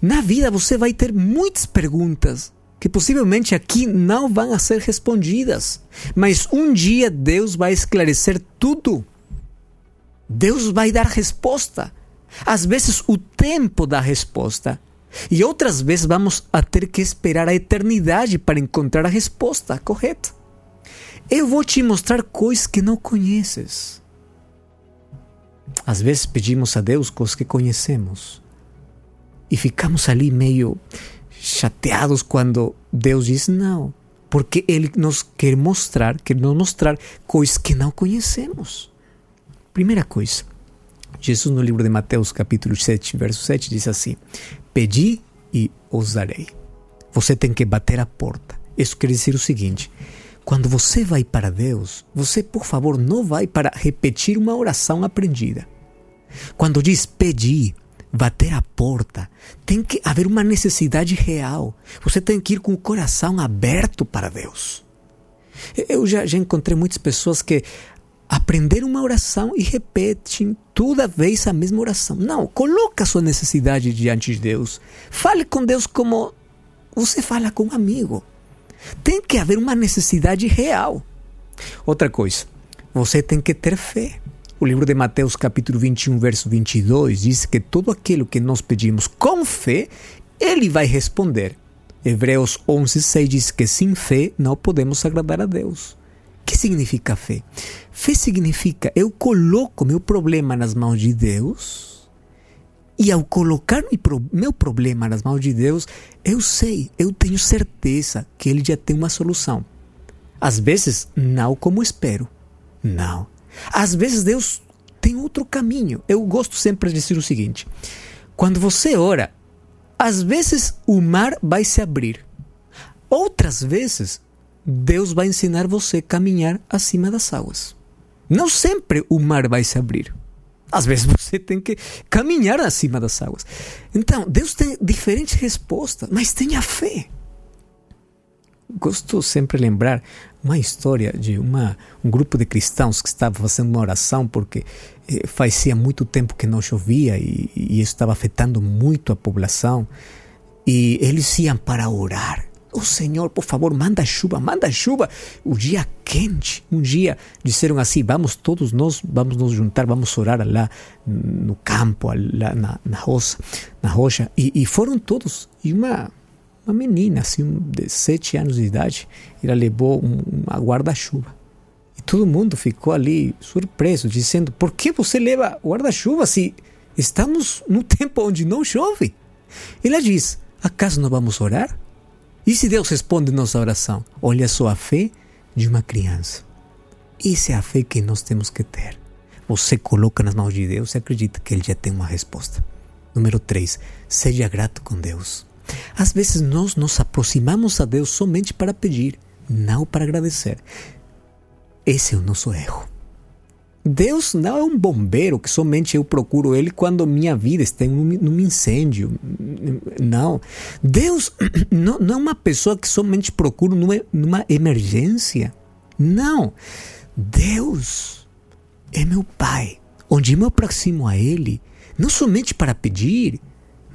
Na 0.00 0.22
vida 0.22 0.50
você 0.50 0.78
vai 0.78 0.94
ter 0.94 1.12
muitas 1.12 1.66
perguntas 1.66 2.52
que 2.80 2.88
possivelmente 2.88 3.54
aqui 3.54 3.86
não 3.86 4.32
vão 4.32 4.56
ser 4.58 4.80
respondidas, 4.80 5.80
mas 6.14 6.46
um 6.52 6.72
dia 6.72 7.10
Deus 7.10 7.56
vai 7.56 7.72
esclarecer 7.72 8.40
tudo. 8.58 9.04
Deus 10.28 10.70
vai 10.70 10.92
dar 10.92 11.06
resposta. 11.06 11.92
Às 12.44 12.64
vezes 12.64 13.02
o 13.06 13.16
tempo 13.16 13.86
da 13.86 14.00
resposta 14.00 14.78
e 15.30 15.42
outras 15.42 15.80
vezes 15.80 16.06
vamos 16.06 16.44
a 16.52 16.62
ter 16.62 16.86
que 16.86 17.00
esperar 17.00 17.48
a 17.48 17.54
eternidade 17.54 18.38
para 18.38 18.58
encontrar 18.58 19.06
a 19.06 19.08
resposta 19.08 19.78
correta. 19.78 20.30
Eu 21.30 21.46
vou 21.46 21.64
te 21.64 21.82
mostrar 21.82 22.22
coisas 22.22 22.66
que 22.66 22.80
não 22.80 22.96
conheces. 22.96 24.02
Às 25.86 26.00
vezes 26.00 26.26
pedimos 26.26 26.76
a 26.76 26.80
Deus 26.80 27.10
coisas 27.10 27.34
que 27.34 27.44
conhecemos 27.44 28.42
e 29.50 29.56
ficamos 29.56 30.08
ali 30.08 30.30
meio 30.30 30.78
chateados 31.40 32.22
quando 32.22 32.74
Deus 32.92 33.26
diz 33.26 33.48
não, 33.48 33.92
porque 34.28 34.64
Ele 34.68 34.90
nos 34.96 35.22
quer 35.22 35.56
mostrar, 35.56 36.20
quer 36.20 36.36
nos 36.36 36.56
mostrar 36.56 36.98
coisas 37.26 37.58
que 37.58 37.74
não 37.74 37.90
conhecemos. 37.90 38.92
Primeira 39.72 40.04
coisa, 40.04 40.42
Jesus 41.20 41.54
no 41.54 41.62
livro 41.62 41.82
de 41.82 41.88
Mateus 41.88 42.32
capítulo 42.32 42.76
7, 42.76 43.16
verso 43.16 43.42
7 43.44 43.70
diz 43.70 43.88
assim: 43.88 44.16
Pedi 44.72 45.20
e 45.52 45.70
os 45.90 46.14
darei. 46.14 46.48
Você 47.12 47.34
tem 47.34 47.52
que 47.52 47.64
bater 47.64 47.98
a 47.98 48.06
porta. 48.06 48.58
Isso 48.76 48.96
quer 48.96 49.08
dizer 49.08 49.34
o 49.34 49.38
seguinte: 49.38 49.90
quando 50.44 50.68
você 50.68 51.04
vai 51.04 51.24
para 51.24 51.50
Deus, 51.50 52.06
você, 52.14 52.42
por 52.42 52.64
favor, 52.64 52.96
não 52.96 53.24
vai 53.24 53.46
para 53.46 53.72
repetir 53.74 54.38
uma 54.38 54.54
oração 54.54 55.04
aprendida. 55.04 55.66
Quando 56.56 56.82
diz 56.82 57.06
pedir, 57.06 57.74
bater 58.12 58.52
a 58.52 58.62
porta, 58.62 59.30
tem 59.66 59.82
que 59.82 60.00
haver 60.04 60.26
uma 60.26 60.42
necessidade 60.42 61.14
real. 61.14 61.74
Você 62.02 62.20
tem 62.20 62.40
que 62.40 62.54
ir 62.54 62.60
com 62.60 62.72
o 62.72 62.78
coração 62.78 63.38
aberto 63.38 64.04
para 64.04 64.28
Deus. 64.28 64.84
Eu 65.88 66.06
já, 66.06 66.24
já 66.24 66.38
encontrei 66.38 66.76
muitas 66.76 66.98
pessoas 66.98 67.42
que 67.42 67.62
aprenderam 68.28 68.88
uma 68.88 69.02
oração 69.02 69.52
e 69.56 69.62
repetem 69.62 70.56
toda 70.74 71.08
vez 71.08 71.46
a 71.46 71.52
mesma 71.52 71.80
oração. 71.80 72.16
Não, 72.16 72.46
coloque 72.46 73.02
a 73.02 73.06
sua 73.06 73.22
necessidade 73.22 73.92
diante 73.92 74.34
de 74.34 74.40
Deus. 74.40 74.80
Fale 75.10 75.44
com 75.44 75.64
Deus 75.64 75.86
como 75.86 76.32
você 76.94 77.22
fala 77.22 77.50
com 77.50 77.64
um 77.64 77.72
amigo. 77.72 78.22
Tem 79.02 79.20
que 79.20 79.38
haver 79.38 79.58
uma 79.58 79.74
necessidade 79.74 80.46
real. 80.46 81.02
Outra 81.84 82.08
coisa, 82.08 82.44
você 82.92 83.22
tem 83.22 83.40
que 83.40 83.54
ter 83.54 83.76
fé. 83.76 84.20
O 84.60 84.66
livro 84.66 84.84
de 84.84 84.92
Mateus, 84.92 85.36
capítulo 85.36 85.78
21, 85.78 86.18
verso 86.18 86.50
22, 86.50 87.20
diz 87.20 87.46
que 87.46 87.60
todo 87.60 87.92
aquilo 87.92 88.26
que 88.26 88.40
nós 88.40 88.60
pedimos 88.60 89.06
com 89.06 89.44
fé, 89.44 89.86
ele 90.40 90.68
vai 90.68 90.84
responder. 90.84 91.56
Hebreus 92.04 92.58
11, 92.66 93.00
6 93.00 93.28
diz 93.28 93.50
que 93.52 93.68
sem 93.68 93.94
fé 93.94 94.32
não 94.36 94.56
podemos 94.56 95.04
agradar 95.04 95.40
a 95.40 95.46
Deus. 95.46 95.92
O 95.92 95.96
que 96.44 96.58
significa 96.58 97.14
fé? 97.14 97.40
Fé 97.92 98.14
significa 98.14 98.90
eu 98.96 99.12
coloco 99.12 99.84
meu 99.84 100.00
problema 100.00 100.56
nas 100.56 100.74
mãos 100.74 101.00
de 101.00 101.14
Deus 101.14 102.10
e 102.98 103.12
ao 103.12 103.22
colocar 103.22 103.84
meu 104.32 104.52
problema 104.52 105.08
nas 105.08 105.22
mãos 105.22 105.38
de 105.38 105.54
Deus, 105.54 105.86
eu 106.24 106.40
sei, 106.40 106.90
eu 106.98 107.12
tenho 107.12 107.38
certeza 107.38 108.26
que 108.36 108.48
Ele 108.48 108.64
já 108.64 108.76
tem 108.76 108.96
uma 108.96 109.08
solução. 109.08 109.64
Às 110.40 110.58
vezes, 110.58 111.06
não 111.14 111.54
como 111.54 111.80
espero. 111.80 112.26
Não 112.82 113.37
às 113.72 113.94
vezes 113.94 114.24
Deus 114.24 114.62
tem 115.00 115.16
outro 115.16 115.44
caminho. 115.44 116.02
Eu 116.08 116.22
gosto 116.22 116.56
sempre 116.56 116.90
de 116.90 116.96
dizer 116.96 117.16
o 117.16 117.22
seguinte: 117.22 117.66
quando 118.36 118.60
você 118.60 118.96
ora, 118.96 119.32
às 119.98 120.22
vezes 120.22 120.74
o 120.86 121.00
mar 121.00 121.36
vai 121.42 121.64
se 121.64 121.80
abrir. 121.80 122.24
Outras 123.10 123.62
vezes, 123.62 124.20
Deus 124.64 125.12
vai 125.12 125.26
ensinar 125.26 125.66
você 125.66 125.98
a 125.98 126.02
caminhar 126.02 126.60
acima 126.68 127.10
das 127.10 127.32
águas. 127.32 127.74
Não 128.28 128.48
sempre 128.48 129.04
o 129.08 129.18
mar 129.18 129.48
vai 129.48 129.64
se 129.64 129.78
abrir. 129.78 130.14
Às 130.70 130.84
vezes 130.84 131.06
você 131.18 131.38
tem 131.38 131.60
que 131.60 131.76
caminhar 132.10 132.60
acima 132.60 133.00
das 133.00 133.20
águas. 133.22 133.46
Então, 133.94 134.26
Deus 134.28 134.54
tem 134.54 134.76
diferentes 134.80 135.34
respostas, 135.34 136.08
mas 136.12 136.32
tenha 136.32 136.60
fé. 136.60 137.08
Gosto 138.70 139.22
sempre 139.22 139.56
de 139.56 139.64
lembrar 139.64 140.02
uma 140.44 140.58
história 140.58 141.12
de 141.12 141.38
uma, 141.38 141.76
um 142.04 142.10
grupo 142.10 142.36
de 142.36 142.44
cristãos 142.44 143.00
que 143.00 143.08
estava 143.08 143.34
fazendo 143.40 143.70
uma 143.70 143.80
oração 143.80 144.28
porque 144.28 144.62
eh, 145.08 145.26
fazia 145.26 145.74
muito 145.74 146.04
tempo 146.04 146.34
que 146.34 146.46
não 146.46 146.60
chovia 146.60 147.16
e, 147.16 147.50
e 147.56 147.80
isso 147.80 147.92
estava 147.94 148.12
afetando 148.12 148.60
muito 148.60 149.10
a 149.12 149.16
população. 149.16 149.88
E 150.66 150.98
eles 151.00 151.38
iam 151.38 151.56
para 151.56 151.88
orar. 151.88 152.44
O 152.70 152.80
oh, 152.80 152.84
Senhor, 152.84 153.30
por 153.30 153.42
favor, 153.42 153.72
manda 153.72 154.04
chuva, 154.04 154.38
manda 154.38 154.70
chuva. 154.70 155.08
O 155.42 155.56
dia 155.56 155.86
quente, 156.04 156.62
um 156.70 156.82
dia 156.82 157.16
disseram 157.42 157.78
assim: 157.78 158.02
vamos 158.02 158.36
todos 158.36 158.72
nós, 158.72 159.00
vamos 159.02 159.38
nos 159.38 159.52
juntar, 159.52 159.86
vamos 159.86 160.16
orar 160.18 160.46
lá 160.46 160.68
no 161.06 161.56
campo, 161.64 162.08
lá 162.14 162.54
na, 162.54 162.78
na 162.84 162.98
roça, 162.98 163.38
na 163.82 163.88
rocha. 163.88 164.30
E, 164.36 164.52
e 164.54 164.66
foram 164.66 164.98
todos. 164.98 165.48
E 165.64 165.72
uma 165.72 166.10
uma 166.68 166.74
menina, 166.74 167.22
assim, 167.22 167.58
de 167.66 167.88
sete 167.88 168.36
anos 168.36 168.56
de 168.56 168.64
idade, 168.64 169.08
ela 169.42 169.54
levou 169.54 170.04
um, 170.04 170.20
uma 170.46 170.58
guarda-chuva. 170.60 171.34
E 171.96 172.02
todo 172.02 172.26
mundo 172.26 172.56
ficou 172.56 172.92
ali 172.92 173.34
surpreso, 173.40 174.06
dizendo: 174.06 174.52
Por 174.52 174.72
que 174.72 174.92
você 174.92 175.18
leva 175.18 175.58
guarda-chuva 175.64 176.26
se 176.26 176.54
estamos 176.96 177.62
num 177.68 177.80
tempo 177.82 178.22
onde 178.22 178.44
não 178.44 178.62
chove? 178.62 179.14
Ela 179.82 180.00
diz: 180.00 180.38
Acaso 180.62 181.00
não 181.00 181.08
vamos 181.08 181.40
orar? 181.40 181.78
E 182.46 182.54
se 182.54 182.68
Deus 182.68 182.88
responde 182.88 183.32
nossa 183.32 183.58
oração? 183.58 184.04
Olha 184.20 184.46
só 184.46 184.68
a 184.68 184.76
fé 184.76 185.10
de 185.56 185.66
uma 185.66 185.82
criança. 185.82 186.44
Essa 187.24 187.52
é 187.52 187.54
a 187.54 187.62
fé 187.62 187.82
que 187.82 188.00
nós 188.00 188.22
temos 188.22 188.48
que 188.50 188.62
ter. 188.62 188.98
Você 189.48 189.78
coloca 189.78 190.22
nas 190.22 190.34
mãos 190.34 190.52
de 190.52 190.66
Deus 190.66 190.94
e 190.94 190.98
acredita 190.98 191.40
que 191.40 191.54
Ele 191.54 191.62
já 191.64 191.74
tem 191.74 191.92
uma 191.92 192.06
resposta. 192.06 192.64
Número 193.14 193.38
3. 193.38 193.78
Seja 194.08 194.48
grato 194.48 194.82
com 194.82 195.00
Deus. 195.00 195.46
Às 195.96 196.12
vezes 196.12 196.40
nós 196.40 196.76
nos 196.76 196.98
aproximamos 197.00 197.80
a 197.80 197.84
Deus 197.84 198.10
somente 198.10 198.54
para 198.54 198.74
pedir, 198.74 199.18
não 199.48 199.84
para 199.84 200.04
agradecer. 200.04 200.58
Esse 201.84 202.14
é 202.14 202.18
o 202.18 202.22
nosso 202.22 202.52
erro. 202.52 202.88
Deus 203.88 204.34
não 204.34 204.58
é 204.58 204.62
um 204.62 204.76
bombeiro 204.76 205.38
que 205.38 205.48
somente 205.48 205.96
eu 205.96 206.04
procuro 206.04 206.54
Ele 206.54 206.70
quando 206.70 207.06
minha 207.06 207.34
vida 207.34 207.62
está 207.62 207.84
em 207.84 207.90
um, 207.90 208.40
incêndio. 208.40 209.18
Não. 210.00 210.40
Deus 210.82 211.32
não, 211.70 211.96
é 211.96 212.16
uma 212.16 212.34
pessoa 212.34 212.76
que 212.76 212.86
somente 212.86 213.32
procuro 213.32 213.74
numa, 213.74 214.00
numa 214.12 214.44
emergência. 214.48 215.54
Não. 215.98 216.52
Deus 217.16 218.28
é 218.92 219.04
meu 219.04 219.24
Pai, 219.24 219.78
onde 220.10 220.36
me 220.36 220.44
aproximo 220.44 221.08
a 221.08 221.16
Ele, 221.16 221.60
não 221.96 222.10
somente 222.10 222.54
para 222.54 222.74
pedir, 222.74 223.40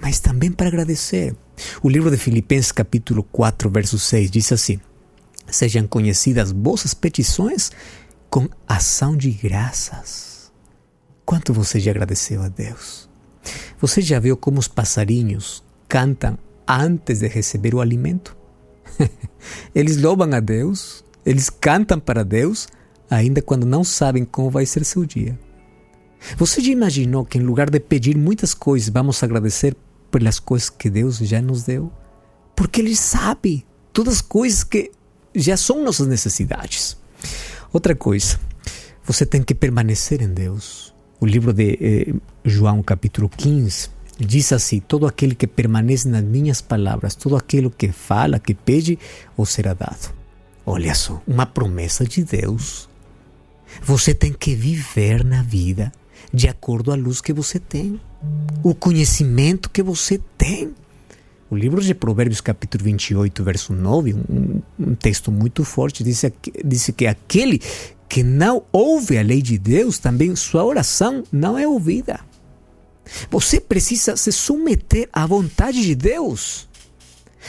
mas 0.01 0.19
também 0.19 0.51
para 0.51 0.67
agradecer. 0.67 1.35
O 1.81 1.89
livro 1.89 2.09
de 2.09 2.17
Filipenses, 2.17 2.71
capítulo 2.71 3.23
4, 3.23 3.69
verso 3.69 3.99
6, 3.99 4.31
diz 4.31 4.51
assim: 4.51 4.79
Sejam 5.47 5.87
conhecidas 5.87 6.51
vossas 6.51 6.93
petições 6.93 7.71
com 8.29 8.49
ação 8.67 9.15
de 9.15 9.31
graças. 9.31 10.51
Quanto 11.25 11.53
você 11.53 11.79
já 11.79 11.91
agradeceu 11.91 12.41
a 12.41 12.49
Deus? 12.49 13.09
Você 13.79 14.01
já 14.01 14.19
viu 14.19 14.35
como 14.35 14.59
os 14.59 14.67
passarinhos 14.67 15.63
cantam 15.87 16.37
antes 16.67 17.19
de 17.19 17.27
receber 17.27 17.75
o 17.75 17.81
alimento? 17.81 18.35
eles 19.75 19.97
louvam 19.97 20.33
a 20.33 20.39
Deus, 20.39 21.03
eles 21.25 21.49
cantam 21.49 21.99
para 21.99 22.23
Deus, 22.23 22.67
ainda 23.09 23.41
quando 23.41 23.65
não 23.65 23.83
sabem 23.83 24.25
como 24.25 24.49
vai 24.49 24.65
ser 24.65 24.83
seu 24.83 25.05
dia. 25.05 25.37
Você 26.37 26.61
já 26.61 26.71
imaginou 26.71 27.25
que, 27.25 27.37
em 27.37 27.41
lugar 27.41 27.69
de 27.69 27.79
pedir 27.79 28.17
muitas 28.17 28.53
coisas, 28.53 28.89
vamos 28.89 29.21
agradecer 29.21 29.75
pelas 30.13 30.39
coisas 30.39 30.69
que 30.69 30.91
Deus 30.91 31.17
já 31.17 31.41
nos 31.41 31.63
deu, 31.63 31.91
porque 32.55 32.79
Ele 32.79 32.95
sabe 32.95 33.65
todas 33.91 34.17
as 34.17 34.21
coisas 34.21 34.63
que 34.63 34.91
já 35.33 35.57
são 35.57 35.83
nossas 35.83 36.05
necessidades. 36.05 36.95
Outra 37.71 37.95
coisa, 37.95 38.39
você 39.03 39.25
tem 39.25 39.41
que 39.41 39.55
permanecer 39.55 40.21
em 40.21 40.31
Deus. 40.31 40.93
O 41.19 41.25
livro 41.25 41.51
de 41.51 41.79
eh, 41.81 42.13
João, 42.45 42.83
capítulo 42.83 43.27
15, 43.27 43.89
diz 44.19 44.53
assim: 44.53 44.79
Todo 44.79 45.07
aquele 45.07 45.33
que 45.33 45.47
permanece 45.47 46.07
nas 46.07 46.23
minhas 46.23 46.61
palavras, 46.61 47.15
todo 47.15 47.35
aquele 47.35 47.71
que 47.71 47.91
fala, 47.91 48.37
que 48.37 48.53
pede, 48.53 48.99
ou 49.35 49.47
será 49.47 49.73
dado. 49.73 50.13
Olha 50.63 50.93
só, 50.93 51.19
uma 51.25 51.47
promessa 51.47 52.05
de 52.05 52.23
Deus. 52.23 52.87
Você 53.81 54.13
tem 54.13 54.31
que 54.31 54.53
viver 54.53 55.23
na 55.25 55.41
vida 55.41 55.91
de 56.31 56.47
acordo 56.47 56.91
à 56.91 56.95
luz 56.95 57.19
que 57.19 57.33
você 57.33 57.59
tem, 57.59 57.99
o 58.63 58.73
conhecimento 58.73 59.69
que 59.69 59.83
você 59.83 60.19
tem. 60.37 60.73
O 61.49 61.55
livro 61.55 61.81
de 61.81 61.93
Provérbios, 61.93 62.41
capítulo 62.41 62.83
28, 62.83 63.43
verso 63.43 63.73
9, 63.73 64.13
um, 64.13 64.61
um 64.79 64.95
texto 64.95 65.31
muito 65.31 65.63
forte, 65.63 66.03
diz, 66.03 66.23
diz 66.63 66.89
que 66.95 67.05
aquele 67.05 67.61
que 68.09 68.23
não 68.23 68.63
ouve 68.71 69.17
a 69.17 69.21
lei 69.21 69.41
de 69.41 69.57
Deus, 69.57 69.99
também 69.99 70.35
sua 70.35 70.63
oração 70.63 71.23
não 71.31 71.57
é 71.57 71.67
ouvida. 71.67 72.19
Você 73.29 73.59
precisa 73.59 74.15
se 74.15 74.31
submeter 74.31 75.09
à 75.11 75.25
vontade 75.25 75.81
de 75.81 75.95
Deus. 75.95 76.67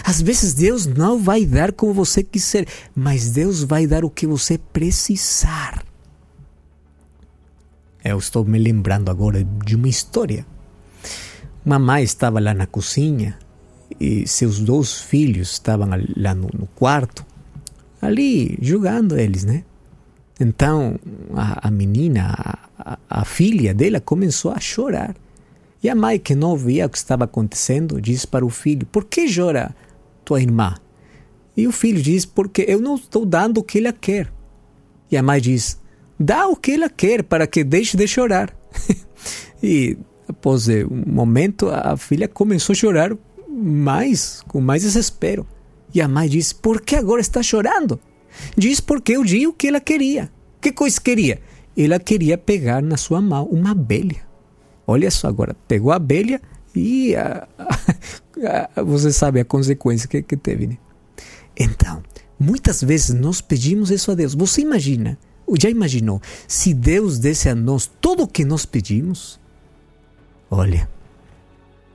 Às 0.02 0.20
vezes 0.20 0.54
Deus 0.54 0.86
não 0.86 1.18
vai 1.18 1.44
dar 1.44 1.72
como 1.72 1.92
você 1.92 2.22
quiser, 2.22 2.66
mas 2.94 3.30
Deus 3.30 3.62
vai 3.62 3.86
dar 3.86 4.04
o 4.04 4.10
que 4.10 4.26
você 4.26 4.58
precisar. 4.58 5.84
Eu 8.04 8.18
estou 8.18 8.44
me 8.44 8.58
lembrando 8.58 9.10
agora 9.10 9.42
de 9.64 9.76
uma 9.76 9.88
história. 9.88 10.44
Mamãe 11.64 12.02
estava 12.02 12.40
lá 12.40 12.52
na 12.52 12.66
cozinha 12.66 13.38
e 13.98 14.26
seus 14.28 14.58
dois 14.58 15.00
filhos 15.00 15.52
estavam 15.52 15.88
lá 16.16 16.34
no, 16.34 16.48
no 16.52 16.66
quarto, 16.74 17.24
ali 18.02 18.58
jogando 18.60 19.18
eles, 19.18 19.44
né? 19.44 19.64
Então 20.38 20.98
a, 21.34 21.68
a 21.68 21.70
menina, 21.70 22.34
a, 22.78 22.98
a 23.08 23.24
filha 23.24 23.72
dela, 23.72 24.00
começou 24.00 24.50
a 24.50 24.60
chorar. 24.60 25.14
E 25.82 25.88
a 25.88 25.94
mãe, 25.94 26.18
que 26.18 26.34
não 26.34 26.56
via 26.56 26.86
o 26.86 26.88
que 26.88 26.98
estava 26.98 27.24
acontecendo, 27.24 28.00
disse 28.00 28.26
para 28.26 28.44
o 28.44 28.50
filho: 28.50 28.86
Por 28.86 29.04
que 29.04 29.26
chora 29.32 29.74
tua 30.24 30.40
irmã? 30.40 30.74
E 31.56 31.66
o 31.66 31.72
filho 31.72 32.02
diz: 32.02 32.24
Porque 32.24 32.64
eu 32.66 32.80
não 32.80 32.96
estou 32.96 33.24
dando 33.24 33.58
o 33.58 33.62
que 33.62 33.78
ela 33.78 33.92
quer. 33.92 34.32
E 35.10 35.16
a 35.16 35.22
mãe 35.22 35.40
diz: 35.40 35.78
Dá 36.18 36.46
o 36.46 36.56
que 36.56 36.72
ela 36.72 36.88
quer 36.88 37.22
para 37.22 37.46
que 37.46 37.62
deixe 37.62 37.96
de 37.96 38.06
chorar. 38.06 38.54
e 39.62 39.96
após 40.28 40.68
um 40.68 41.04
momento, 41.06 41.68
a 41.70 41.96
filha 41.96 42.28
começou 42.28 42.72
a 42.72 42.76
chorar 42.76 43.16
mais, 43.48 44.42
com 44.48 44.60
mais 44.60 44.82
desespero. 44.82 45.46
E 45.94 46.00
a 46.00 46.08
mãe 46.08 46.28
diz: 46.28 46.52
Por 46.52 46.80
que 46.80 46.96
agora 46.96 47.20
está 47.20 47.42
chorando? 47.42 48.00
Diz 48.56 48.80
porque 48.80 49.12
eu 49.12 49.24
disse 49.24 49.46
o 49.46 49.52
que 49.52 49.68
ela 49.68 49.80
queria. 49.80 50.30
Que 50.60 50.72
coisa 50.72 51.00
queria? 51.00 51.40
Ela 51.76 51.98
queria 51.98 52.36
pegar 52.36 52.82
na 52.82 52.96
sua 52.96 53.20
mão 53.20 53.46
uma 53.46 53.70
abelha. 53.70 54.22
Olha 54.86 55.10
só 55.10 55.28
agora, 55.28 55.56
pegou 55.66 55.92
a 55.92 55.96
abelha 55.96 56.40
e 56.74 57.14
a, 57.14 57.46
a, 57.58 58.70
a, 58.76 58.82
você 58.82 59.12
sabe 59.12 59.40
a 59.40 59.44
consequência 59.44 60.08
que, 60.08 60.22
que 60.22 60.36
teve. 60.36 60.66
Né? 60.66 60.78
Então, 61.56 62.02
muitas 62.38 62.82
vezes 62.82 63.14
nós 63.14 63.40
pedimos 63.40 63.90
isso 63.90 64.10
a 64.10 64.14
Deus. 64.14 64.34
Você 64.34 64.60
imagina, 64.60 65.18
já 65.58 65.70
imaginou, 65.70 66.20
se 66.46 66.74
Deus 66.74 67.18
desse 67.18 67.48
a 67.48 67.54
nós 67.54 67.90
tudo 68.00 68.24
o 68.24 68.28
que 68.28 68.44
nós 68.44 68.66
pedimos? 68.66 69.40
Olha, 70.50 70.88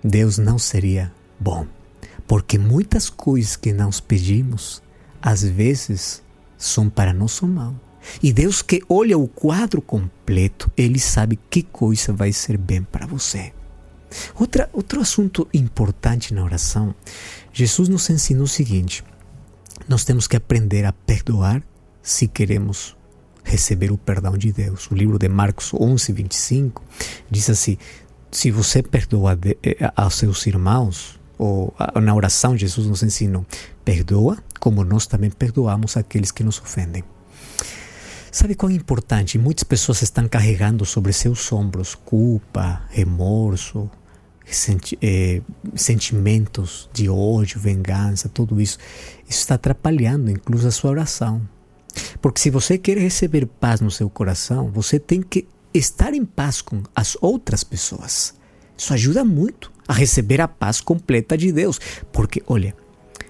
Deus 0.04 0.38
não 0.38 0.58
seria 0.58 1.12
bom, 1.40 1.66
porque 2.28 2.58
muitas 2.58 3.10
coisas 3.10 3.56
que 3.56 3.74
nós 3.74 4.00
pedimos, 4.00 4.82
às 5.22 5.44
vezes, 5.44 6.24
são 6.58 6.90
para 6.90 7.14
nosso 7.14 7.48
mal. 7.48 7.76
E 8.24 8.32
Deus 8.32 8.62
que 8.62 8.82
olha 8.88 9.18
o 9.18 9.28
quadro 9.28 9.82
completo, 9.82 10.72
Ele 10.76 11.00
sabe 11.00 11.40
que 11.50 11.64
coisa 11.64 12.14
vai 12.14 12.32
ser 12.32 12.58
bem 12.58 12.82
para 12.82 13.06
você. 13.06 13.54
Outra, 14.40 14.70
outro 14.74 15.02
assunto 15.02 15.48
importante 15.54 16.34
na 16.34 16.44
oração, 16.44 16.96
Jesus 17.54 17.88
nos 17.88 18.10
ensinou 18.10 18.44
o 18.44 18.48
seguinte: 18.48 19.04
nós 19.88 20.04
temos 20.04 20.28
que 20.28 20.36
aprender 20.36 20.86
a 20.86 20.94
perdoar 20.94 21.62
se 22.02 22.28
queremos 22.28 22.98
receber 23.44 23.92
o 23.92 23.98
perdão 23.98 24.38
de 24.38 24.52
Deus. 24.52 24.90
O 24.90 24.96
livro 24.96 25.20
de 25.20 25.28
Marcos 25.28 25.74
11, 25.74 26.12
25 26.12 26.84
diz 27.30 27.50
assim: 27.50 27.78
se 28.32 28.52
você 28.52 28.84
perdoa 28.84 29.36
de, 29.36 29.58
eh, 29.64 29.92
aos 29.96 30.16
seus 30.16 30.46
irmãos, 30.48 31.20
ou 31.38 31.74
na 32.02 32.14
oração 32.14 32.58
Jesus 32.58 32.86
nos 32.86 33.02
ensinou, 33.02 33.46
perdoa 33.86 34.38
como 34.60 34.84
nós 34.84 35.08
também 35.08 35.32
perdoamos 35.32 35.96
aqueles 35.96 36.32
que 36.32 36.44
nos 36.44 36.60
ofendem. 36.60 37.04
Sabe 38.32 38.56
é 38.62 38.72
importante? 38.74 39.40
Muitas 39.40 39.64
pessoas 39.64 40.02
estão 40.04 40.28
carregando 40.28 40.86
sobre 40.86 41.12
seus 41.14 41.52
ombros 41.52 41.96
culpa, 41.96 42.84
remorso, 42.90 43.90
senti 44.46 44.98
eh, 45.02 45.42
sentimentos 45.76 46.90
de 46.94 47.10
ódio, 47.10 47.60
vingança, 47.60 48.30
tudo 48.30 48.62
isso. 48.62 48.78
Isso 49.28 49.40
está 49.40 49.56
atrapalhando 49.56 50.30
incluso 50.30 50.68
a 50.68 50.72
sua 50.72 50.92
oração. 50.92 51.42
Porque 52.22 52.40
se 52.40 52.50
você 52.50 52.78
quer 52.78 52.98
receber 52.98 53.48
paz 53.48 53.82
no 53.82 53.90
seu 53.90 54.10
coração, 54.10 54.70
você 54.70 55.00
tem 55.00 55.22
que 55.22 55.48
estar 55.74 56.14
em 56.14 56.26
paz 56.26 56.62
com 56.62 56.84
as 56.96 57.18
outras 57.22 57.64
pessoas. 57.64 58.34
Isso 58.78 58.94
ajuda 58.94 59.26
muito 59.26 59.72
a 59.88 59.94
receber 59.94 60.42
a 60.42 60.48
paz 60.48 60.82
completa 60.82 61.38
de 61.38 61.52
Deus. 61.52 61.80
Porque, 62.12 62.42
olha, 62.48 62.76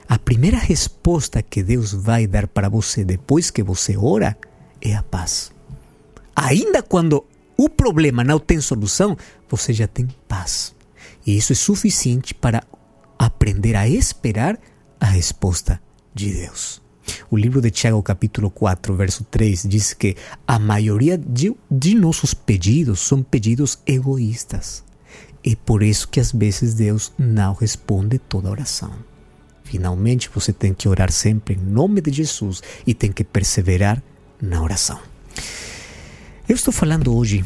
a 0.08 0.18
primeira 0.18 0.58
resposta 0.58 1.42
que 1.42 1.64
Deus 1.64 1.94
vai 1.94 2.28
dar 2.28 2.48
para 2.48 2.70
você 2.70 3.04
depois 3.04 3.50
que 3.50 3.64
você 3.64 3.98
ora 3.98 4.38
é 4.82 4.96
a 4.96 5.04
paz. 5.04 5.52
Ainda 6.36 6.82
quando 6.82 7.26
o 7.58 7.68
problema 7.68 8.24
não 8.24 8.40
tem 8.40 8.62
solução, 8.62 9.18
você 9.50 9.74
já 9.74 9.88
tem 9.88 10.08
paz. 10.28 10.74
E 11.26 11.36
isso 11.36 11.52
é 11.52 11.56
suficiente 11.56 12.34
para 12.34 12.64
aprender 13.18 13.76
a 13.76 13.88
esperar 13.88 14.58
a 15.00 15.06
resposta 15.06 15.82
de 16.14 16.34
Deus. 16.34 16.82
O 17.30 17.38
livro 17.38 17.62
de 17.62 17.72
Tiago, 17.72 18.02
capítulo 18.04 18.50
4, 18.50 18.96
verso 18.96 19.24
3, 19.24 19.64
diz 19.68 19.94
que 19.94 20.16
a 20.48 20.60
maioria 20.60 21.18
de, 21.18 21.56
de 21.70 21.96
nossos 21.96 22.34
pedidos 22.34 23.00
são 23.00 23.24
pedidos 23.24 23.80
egoístas. 23.86 24.84
E 25.44 25.56
por 25.56 25.82
isso 25.84 26.08
que 26.08 26.20
às 26.20 26.32
vezes 26.32 26.74
Deus 26.74 27.12
não 27.18 27.54
responde 27.54 28.20
toda 28.20 28.50
oração. 28.50 28.92
Finalmente, 29.64 30.30
você 30.34 30.52
tem 30.52 30.74
que 30.74 30.90
orar 30.90 31.12
sempre 31.12 31.56
em 31.56 31.58
nome 31.58 32.02
de 32.02 32.12
Jesus 32.12 32.62
e 32.86 32.94
tem 32.94 33.12
que 33.12 33.24
perseverar 33.24 34.02
na 34.42 34.62
oração. 34.62 35.00
Eu 36.48 36.56
estou 36.56 36.74
falando 36.74 37.16
hoje 37.16 37.46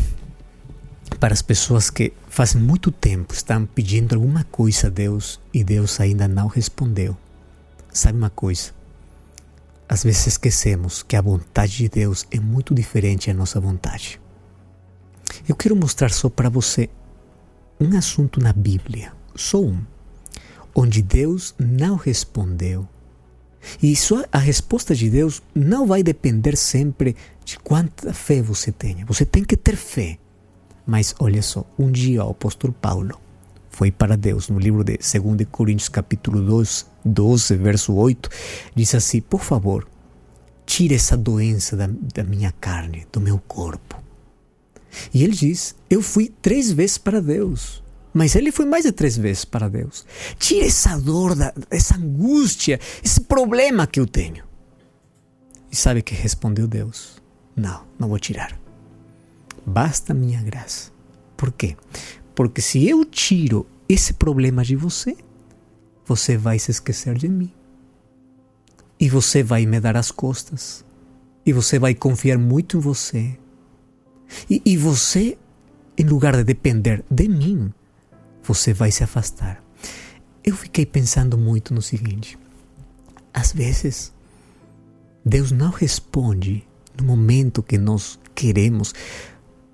para 1.19 1.33
as 1.33 1.41
pessoas 1.41 1.89
que 1.89 2.13
faz 2.29 2.55
muito 2.55 2.91
tempo 2.91 3.33
estão 3.33 3.65
pedindo 3.65 4.15
alguma 4.15 4.43
coisa 4.45 4.88
a 4.88 4.89
Deus 4.89 5.39
e 5.53 5.63
Deus 5.63 5.99
ainda 5.99 6.27
não 6.27 6.47
respondeu. 6.47 7.15
Sabe 7.91 8.17
uma 8.17 8.29
coisa? 8.29 8.71
Às 9.88 10.04
vezes 10.04 10.28
esquecemos 10.28 11.04
que 11.04 11.15
a 11.15 11.22
vontade 11.22 11.78
de 11.78 11.89
Deus 11.89 12.26
é 12.32 12.39
muito 12.39 12.74
diferente 12.74 13.28
da 13.28 13.34
nossa 13.34 13.60
vontade. 13.60 14.19
Eu 15.48 15.56
quero 15.56 15.76
mostrar 15.76 16.12
só 16.12 16.30
para 16.30 16.50
você 16.50 16.89
um 17.80 17.98
assunto 17.98 18.39
na 18.39 18.54
Bíblia, 18.54 19.13
só 19.36 19.62
um, 19.62 19.82
onde 20.76 21.02
Deus 21.02 21.54
não 21.60 21.96
respondeu 21.96 22.88
e 23.82 23.96
só 23.96 24.24
a 24.32 24.38
resposta 24.38 24.93
de 24.96 25.10
Deus 25.10 25.41
não 25.54 25.88
vai 25.88 26.04
depender 26.04 26.56
sempre 26.58 27.15
de 27.43 27.58
quanta 27.60 28.13
fé 28.13 28.41
você 28.41 28.72
tenha. 28.72 29.06
Você 29.06 29.26
tem 29.26 29.43
que 29.43 29.58
ter 29.58 29.76
fé. 29.76 30.17
Mas 30.86 31.15
olha 31.19 31.41
só, 31.41 31.65
um 31.80 31.89
dia 31.89 32.26
o 32.26 32.32
apóstolo 32.32 32.74
Paulo 32.74 33.19
foi 33.69 33.89
para 33.89 34.17
Deus 34.17 34.50
no 34.50 34.60
livro 34.60 34.84
de 34.84 34.98
2 34.98 35.48
Coríntios 35.50 35.89
capítulo 35.89 36.41
2, 36.41 36.86
12, 37.05 37.55
verso 37.57 37.93
8, 37.93 38.29
diz 38.75 38.95
assim, 38.95 39.21
por 39.21 39.41
favor, 39.41 39.87
tire 40.65 40.95
essa 40.95 41.17
doença 41.17 41.75
da, 41.75 41.87
da 41.87 42.23
minha 42.23 42.51
carne, 42.51 43.05
do 43.11 43.19
meu 43.19 43.39
corpo. 43.39 44.01
E 45.13 45.23
ele 45.23 45.33
diz, 45.33 45.75
eu 45.89 46.01
fui 46.01 46.31
três 46.41 46.71
vezes 46.71 46.97
para 46.97 47.19
Deus 47.19 47.83
mas 48.13 48.35
ele 48.35 48.51
foi 48.51 48.65
mais 48.65 48.85
de 48.85 48.91
três 48.91 49.17
vezes 49.17 49.43
para 49.43 49.67
Deus. 49.67 50.05
Tire 50.37 50.67
essa 50.67 50.95
dor, 50.97 51.35
essa 51.69 51.97
angústia, 51.97 52.79
esse 53.03 53.21
problema 53.21 53.87
que 53.87 53.99
eu 53.99 54.05
tenho. 54.05 54.43
E 55.71 55.75
sabe 55.75 56.03
que 56.03 56.13
respondeu 56.13 56.67
Deus? 56.67 57.21
Não, 57.55 57.83
não 57.97 58.07
vou 58.07 58.19
tirar. 58.19 58.57
Basta 59.65 60.13
minha 60.13 60.41
graça. 60.43 60.91
Por 61.35 61.51
quê? 61.51 61.75
Porque 62.35 62.61
se 62.61 62.87
eu 62.87 63.03
tiro 63.03 63.65
esse 63.89 64.13
problema 64.13 64.63
de 64.63 64.75
você, 64.75 65.17
você 66.05 66.37
vai 66.37 66.59
se 66.59 66.71
esquecer 66.71 67.17
de 67.17 67.27
mim. 67.27 67.51
E 68.99 69.09
você 69.09 69.43
vai 69.43 69.65
me 69.65 69.79
dar 69.79 69.97
as 69.97 70.11
costas. 70.11 70.85
E 71.45 71.51
você 71.51 71.79
vai 71.79 71.93
confiar 71.93 72.37
muito 72.37 72.77
em 72.77 72.79
você. 72.79 73.37
E, 74.49 74.61
e 74.65 74.77
você, 74.77 75.37
em 75.97 76.05
lugar 76.05 76.35
de 76.35 76.43
depender 76.43 77.03
de 77.09 77.27
mim, 77.27 77.73
você 78.41 78.73
vai 78.73 78.91
se 78.91 79.03
afastar. 79.03 79.63
Eu 80.43 80.55
fiquei 80.55 80.85
pensando 80.85 81.37
muito 81.37 81.73
no 81.73 81.81
seguinte: 81.81 82.37
às 83.33 83.53
vezes, 83.53 84.13
Deus 85.25 85.51
não 85.51 85.71
responde 85.71 86.67
no 86.97 87.05
momento 87.05 87.63
que 87.63 87.77
nós 87.77 88.19
queremos, 88.35 88.93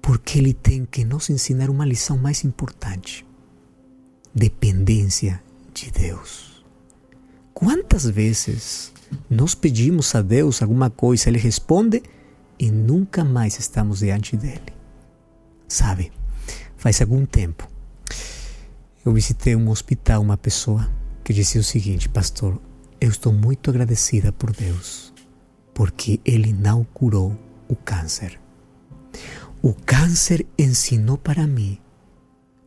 porque 0.02 0.40
Ele 0.40 0.54
tem 0.54 0.86
que 0.86 1.04
nos 1.04 1.30
ensinar 1.30 1.70
uma 1.70 1.86
lição 1.86 2.18
mais 2.18 2.44
importante: 2.44 3.26
dependência 4.34 5.42
de 5.86 5.92
Deus. 5.92 6.64
Quantas 7.54 8.06
vezes 8.06 8.94
nós 9.30 9.56
pedimos 9.56 10.14
a 10.16 10.22
Deus 10.22 10.62
alguma 10.62 10.90
coisa, 10.90 11.30
Ele 11.30 11.40
responde 11.40 12.02
e 12.58 12.72
nunca 12.72 13.24
mais 13.24 13.60
estamos 13.60 14.00
diante 14.00 14.38
dele? 14.38 14.74
Sabe, 15.68 16.12
faz 16.78 17.02
algum 17.02 17.26
tempo 17.26 17.68
eu 19.10 19.14
visitei 19.14 19.56
um 19.56 19.70
hospital 19.70 20.22
uma 20.22 20.38
pessoa 20.38 20.88
que 21.24 21.34
dizia 21.34 21.60
o 21.62 21.64
seguinte: 21.64 22.08
Pastor, 22.08 22.62
eu 23.02 23.10
estou 23.10 23.34
muito 23.34 23.70
agradecida 23.72 24.32
por 24.32 24.52
Deus, 24.52 25.14
porque 25.74 26.20
Ele 26.26 26.54
não 26.54 26.84
curou 26.84 27.36
o 27.68 27.76
câncer. 27.76 28.40
O 29.64 29.74
câncer 29.74 30.46
ensinou 30.58 31.18
para 31.18 31.48
mim 31.48 31.80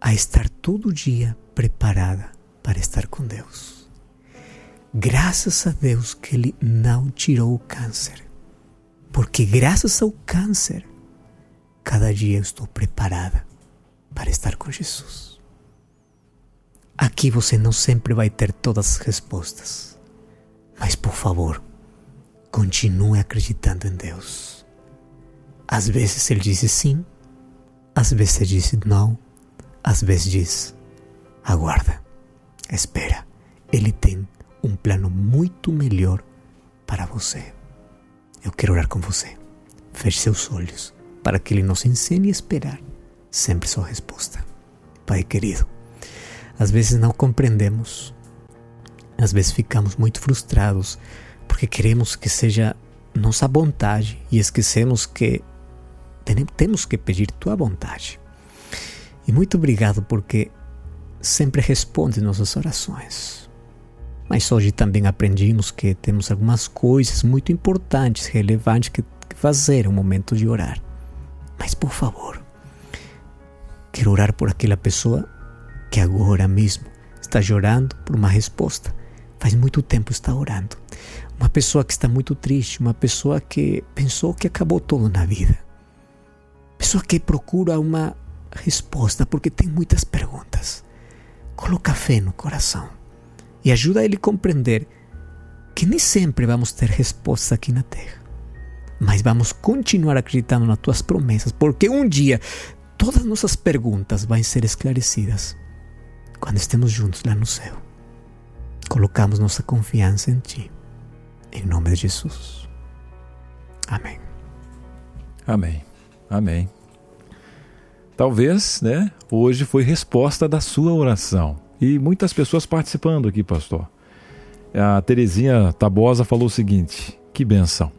a 0.00 0.12
estar 0.12 0.48
todo 0.48 0.92
dia 0.92 1.36
preparada 1.54 2.31
para 2.62 2.78
estar 2.78 3.06
com 3.06 3.26
Deus. 3.26 3.88
Graças 4.94 5.66
a 5.66 5.70
Deus 5.70 6.14
que 6.14 6.36
Ele 6.36 6.54
não 6.60 7.10
tirou 7.10 7.54
o 7.54 7.58
câncer, 7.58 8.22
porque 9.10 9.44
graças 9.44 10.00
ao 10.02 10.12
câncer, 10.26 10.86
cada 11.82 12.12
dia 12.12 12.38
eu 12.38 12.42
estou 12.42 12.66
preparada 12.66 13.46
para 14.14 14.30
estar 14.30 14.56
com 14.56 14.70
Jesus. 14.70 15.40
Aqui 16.96 17.30
você 17.30 17.56
não 17.56 17.72
sempre 17.72 18.12
vai 18.14 18.28
ter 18.28 18.52
todas 18.52 18.92
as 18.92 18.96
respostas. 18.98 19.98
Mas 20.78 20.94
por 20.94 21.12
favor, 21.12 21.62
continue 22.50 23.18
acreditando 23.18 23.86
em 23.86 23.96
Deus. 23.96 24.66
Às 25.66 25.88
vezes 25.88 26.30
ele 26.30 26.40
diz 26.40 26.58
sim, 26.70 27.04
às 27.94 28.12
vezes 28.12 28.36
ele 28.36 28.46
diz 28.46 28.72
não, 28.84 29.18
às 29.82 30.02
vezes 30.02 30.30
diz 30.30 30.74
aguarda, 31.44 32.01
espera. 32.74 33.26
Ele 33.72 33.92
tem 33.92 34.26
um 34.62 34.76
plano 34.76 35.08
muito 35.10 35.72
melhor 35.72 36.22
para 36.86 37.06
você. 37.06 37.52
Eu 38.44 38.52
quero 38.52 38.72
orar 38.72 38.88
com 38.88 39.00
você. 39.00 39.36
Feche 39.92 40.18
seus 40.18 40.50
olhos 40.50 40.94
para 41.22 41.38
que 41.38 41.54
Ele 41.54 41.62
nos 41.62 41.84
ensine 41.84 42.28
a 42.28 42.32
esperar 42.32 42.80
sempre 43.30 43.68
sua 43.68 43.86
resposta. 43.86 44.44
Pai 45.06 45.22
querido, 45.22 45.66
às 46.58 46.70
vezes 46.70 46.98
não 46.98 47.10
compreendemos, 47.10 48.14
às 49.18 49.32
vezes 49.32 49.52
ficamos 49.52 49.96
muito 49.96 50.20
frustrados 50.20 50.98
porque 51.48 51.66
queremos 51.66 52.16
que 52.16 52.28
seja 52.28 52.76
nossa 53.14 53.46
vontade 53.46 54.20
e 54.30 54.38
esquecemos 54.38 55.06
que 55.06 55.42
temos 56.56 56.84
que 56.84 56.96
pedir 56.96 57.30
tua 57.32 57.54
vontade. 57.56 58.18
E 59.26 59.32
muito 59.32 59.56
obrigado 59.56 60.02
porque 60.02 60.50
sempre 61.22 61.62
responde 61.62 62.20
nossas 62.20 62.56
orações. 62.56 63.48
Mas 64.28 64.50
hoje 64.50 64.72
também 64.72 65.06
aprendimos 65.06 65.70
que 65.70 65.94
temos 65.94 66.30
algumas 66.30 66.66
coisas 66.66 67.22
muito 67.22 67.52
importantes, 67.52 68.26
relevantes 68.26 68.88
que 68.88 69.04
fazer 69.36 69.84
no 69.84 69.92
momento 69.92 70.36
de 70.36 70.48
orar. 70.48 70.82
Mas 71.58 71.74
por 71.74 71.90
favor, 71.90 72.42
quero 73.92 74.10
orar 74.10 74.32
por 74.32 74.50
aquela 74.50 74.76
pessoa 74.76 75.28
que 75.90 76.00
agora 76.00 76.48
mesmo 76.48 76.84
está 77.20 77.40
chorando 77.40 77.94
por 78.04 78.16
uma 78.16 78.28
resposta. 78.28 78.94
Faz 79.38 79.54
muito 79.54 79.82
tempo 79.82 80.12
está 80.12 80.34
orando. 80.34 80.76
Uma 81.38 81.48
pessoa 81.48 81.84
que 81.84 81.92
está 81.92 82.08
muito 82.08 82.34
triste, 82.34 82.80
uma 82.80 82.94
pessoa 82.94 83.40
que 83.40 83.82
pensou 83.94 84.32
que 84.34 84.46
acabou 84.46 84.80
tudo 84.80 85.08
na 85.08 85.24
vida. 85.24 85.58
Pessoa 86.78 87.02
que 87.02 87.18
procura 87.18 87.78
uma 87.78 88.16
resposta 88.54 89.26
porque 89.26 89.50
tem 89.50 89.68
muitas 89.68 90.04
perguntas. 90.04 90.84
Coloca 91.56 91.94
fé 91.94 92.20
no 92.20 92.32
coração 92.32 92.88
e 93.64 93.70
ajuda 93.70 94.04
ele 94.04 94.16
a 94.16 94.20
compreender 94.20 94.86
que 95.74 95.86
nem 95.86 95.98
sempre 95.98 96.46
vamos 96.46 96.72
ter 96.72 96.88
respostas 96.88 97.52
aqui 97.52 97.72
na 97.72 97.82
terra, 97.82 98.20
mas 99.00 99.22
vamos 99.22 99.52
continuar 99.52 100.16
acreditando 100.16 100.66
nas 100.66 100.78
tuas 100.78 101.00
promessas, 101.02 101.52
porque 101.52 101.88
um 101.88 102.08
dia 102.08 102.40
todas 102.98 103.24
nossas 103.24 103.56
perguntas 103.56 104.24
vão 104.24 104.42
ser 104.42 104.64
esclarecidas 104.64 105.56
quando 106.40 106.56
estemos 106.56 106.90
juntos 106.90 107.22
lá 107.24 107.34
no 107.34 107.46
céu. 107.46 107.76
Colocamos 108.88 109.38
nossa 109.38 109.62
confiança 109.62 110.30
em 110.30 110.40
Ti, 110.40 110.70
em 111.52 111.64
nome 111.64 111.90
de 111.90 111.96
Jesus. 111.96 112.68
Amém. 113.88 114.20
Amém. 115.46 115.84
Amém. 116.28 116.81
Talvez, 118.22 118.80
né? 118.80 119.10
Hoje 119.28 119.64
foi 119.64 119.82
resposta 119.82 120.48
da 120.48 120.60
sua 120.60 120.92
oração. 120.92 121.56
E 121.80 121.98
muitas 121.98 122.32
pessoas 122.32 122.64
participando 122.64 123.26
aqui, 123.26 123.42
pastor. 123.42 123.84
A 124.72 125.02
Terezinha 125.02 125.72
Tabosa 125.72 126.22
falou 126.24 126.46
o 126.46 126.48
seguinte: 126.48 127.18
que 127.34 127.44
benção. 127.44 127.90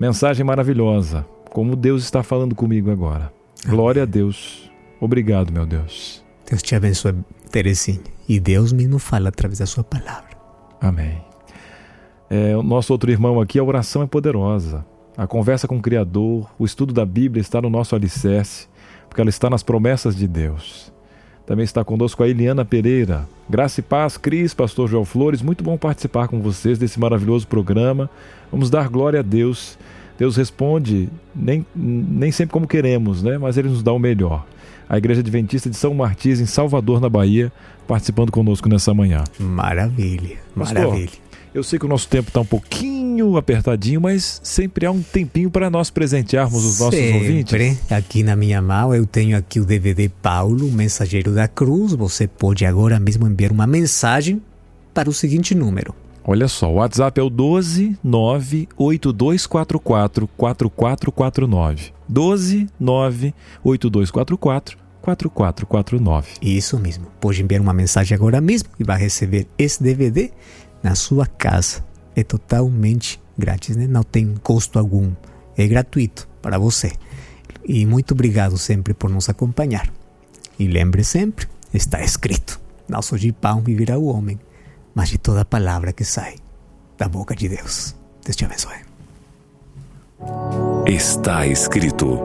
Mensagem 0.00 0.46
maravilhosa. 0.46 1.26
Como 1.50 1.74
Deus 1.74 2.04
está 2.04 2.22
falando 2.22 2.54
comigo 2.54 2.92
agora. 2.92 3.32
Glória 3.66 4.04
a 4.04 4.06
Deus. 4.06 4.70
Obrigado, 5.00 5.52
meu 5.52 5.66
Deus. 5.66 6.24
Deus 6.48 6.62
te 6.62 6.76
abençoe, 6.76 7.16
Terezinha. 7.50 7.98
E 8.28 8.38
Deus 8.38 8.72
mesmo 8.72 9.00
fala 9.00 9.30
através 9.30 9.58
da 9.58 9.66
sua 9.66 9.82
palavra. 9.82 10.38
Amém. 10.80 11.20
É, 12.30 12.56
o 12.56 12.62
nosso 12.62 12.92
outro 12.92 13.10
irmão 13.10 13.40
aqui, 13.40 13.58
a 13.58 13.64
oração 13.64 14.00
é 14.00 14.06
poderosa. 14.06 14.86
A 15.16 15.26
conversa 15.26 15.66
com 15.66 15.78
o 15.78 15.82
Criador, 15.82 16.48
o 16.56 16.64
estudo 16.64 16.94
da 16.94 17.04
Bíblia 17.04 17.40
está 17.40 17.60
no 17.60 17.68
nosso 17.68 17.96
alicerce, 17.96 18.68
porque 19.08 19.20
ela 19.20 19.30
está 19.30 19.48
nas 19.48 19.62
promessas 19.62 20.14
de 20.14 20.26
Deus. 20.26 20.92
Também 21.46 21.64
está 21.64 21.82
conosco 21.82 22.22
a 22.22 22.28
Eliana 22.28 22.64
Pereira. 22.64 23.26
Graça 23.48 23.80
e 23.80 23.82
paz, 23.82 24.18
Cris, 24.18 24.52
Pastor 24.52 24.86
João 24.86 25.04
Flores. 25.04 25.40
Muito 25.40 25.64
bom 25.64 25.78
participar 25.78 26.28
com 26.28 26.40
vocês 26.40 26.78
desse 26.78 27.00
maravilhoso 27.00 27.48
programa. 27.48 28.10
Vamos 28.52 28.68
dar 28.68 28.88
glória 28.88 29.20
a 29.20 29.22
Deus. 29.22 29.78
Deus 30.18 30.36
responde 30.36 31.08
nem, 31.34 31.64
nem 31.74 32.30
sempre 32.30 32.52
como 32.52 32.66
queremos, 32.66 33.22
né? 33.22 33.38
mas 33.38 33.56
Ele 33.56 33.68
nos 33.68 33.82
dá 33.82 33.92
o 33.92 33.98
melhor. 33.98 34.44
A 34.88 34.98
Igreja 34.98 35.20
Adventista 35.20 35.70
de 35.70 35.76
São 35.76 35.94
Martins, 35.94 36.40
em 36.40 36.46
Salvador, 36.46 37.00
na 37.00 37.08
Bahia, 37.08 37.50
participando 37.86 38.30
conosco 38.30 38.68
nessa 38.68 38.92
manhã. 38.92 39.24
Maravilha, 39.38 40.36
maravilha. 40.54 41.10
Eu 41.54 41.62
sei 41.62 41.78
que 41.78 41.86
o 41.86 41.88
nosso 41.88 42.08
tempo 42.08 42.28
está 42.28 42.40
um 42.40 42.44
pouquinho 43.18 43.36
apertadinho, 43.36 44.00
mas 44.00 44.40
sempre 44.42 44.86
há 44.86 44.90
um 44.90 45.02
tempinho 45.02 45.50
para 45.50 45.68
nós 45.68 45.90
presentearmos 45.90 46.64
os 46.64 46.80
nossos 46.80 46.98
sempre. 46.98 47.18
ouvintes. 47.18 47.78
Aqui 47.90 48.22
na 48.22 48.34
minha 48.36 48.62
mão 48.62 48.94
eu 48.94 49.04
tenho 49.06 49.36
aqui 49.36 49.58
o 49.60 49.64
DVD 49.64 50.08
Paulo, 50.08 50.70
Mensageiro 50.70 51.34
da 51.34 51.48
Cruz. 51.48 51.94
Você 51.94 52.28
pode 52.28 52.64
agora 52.64 53.00
mesmo 53.00 53.26
enviar 53.26 53.52
uma 53.52 53.66
mensagem 53.66 54.40
para 54.94 55.10
o 55.10 55.12
seguinte 55.12 55.54
número. 55.54 55.94
Olha 56.24 56.46
só, 56.46 56.70
o 56.70 56.74
WhatsApp 56.74 57.18
é 57.18 57.22
o 57.22 57.30
12 57.30 57.98
98244 58.04 60.28
4449. 60.36 61.92
12 62.08 62.66
98244 62.78 64.78
4449. 65.00 66.32
Isso 66.42 66.78
mesmo. 66.78 67.06
Pode 67.20 67.42
enviar 67.42 67.62
uma 67.62 67.72
mensagem 67.72 68.14
agora 68.14 68.40
mesmo 68.40 68.68
e 68.78 68.84
vai 68.84 68.98
receber 68.98 69.48
esse 69.58 69.82
DVD 69.82 70.30
na 70.82 70.94
sua 70.94 71.26
casa. 71.26 71.87
É 72.18 72.24
totalmente 72.24 73.22
grátis, 73.38 73.76
né? 73.76 73.86
não 73.86 74.02
tem 74.02 74.34
custo 74.42 74.76
algum. 74.76 75.12
É 75.56 75.68
gratuito 75.68 76.28
para 76.42 76.58
você. 76.58 76.90
E 77.64 77.86
muito 77.86 78.10
obrigado 78.12 78.58
sempre 78.58 78.92
por 78.92 79.08
nos 79.08 79.28
acompanhar. 79.28 79.88
E 80.58 80.66
lembre 80.66 81.04
sempre, 81.04 81.46
está 81.72 82.02
escrito: 82.02 82.60
não 82.88 83.00
só 83.00 83.16
de 83.16 83.30
pão 83.30 83.60
viverá 83.60 83.96
o 83.96 84.06
homem, 84.06 84.36
mas 84.92 85.10
de 85.10 85.18
toda 85.18 85.44
palavra 85.44 85.92
que 85.92 86.04
sai 86.04 86.34
da 86.96 87.08
boca 87.08 87.36
de 87.36 87.48
Deus. 87.48 87.94
Deus 88.24 88.34
te 88.34 88.44
abençoe. 88.44 88.78
Está 90.84 91.46
escrito 91.46 92.18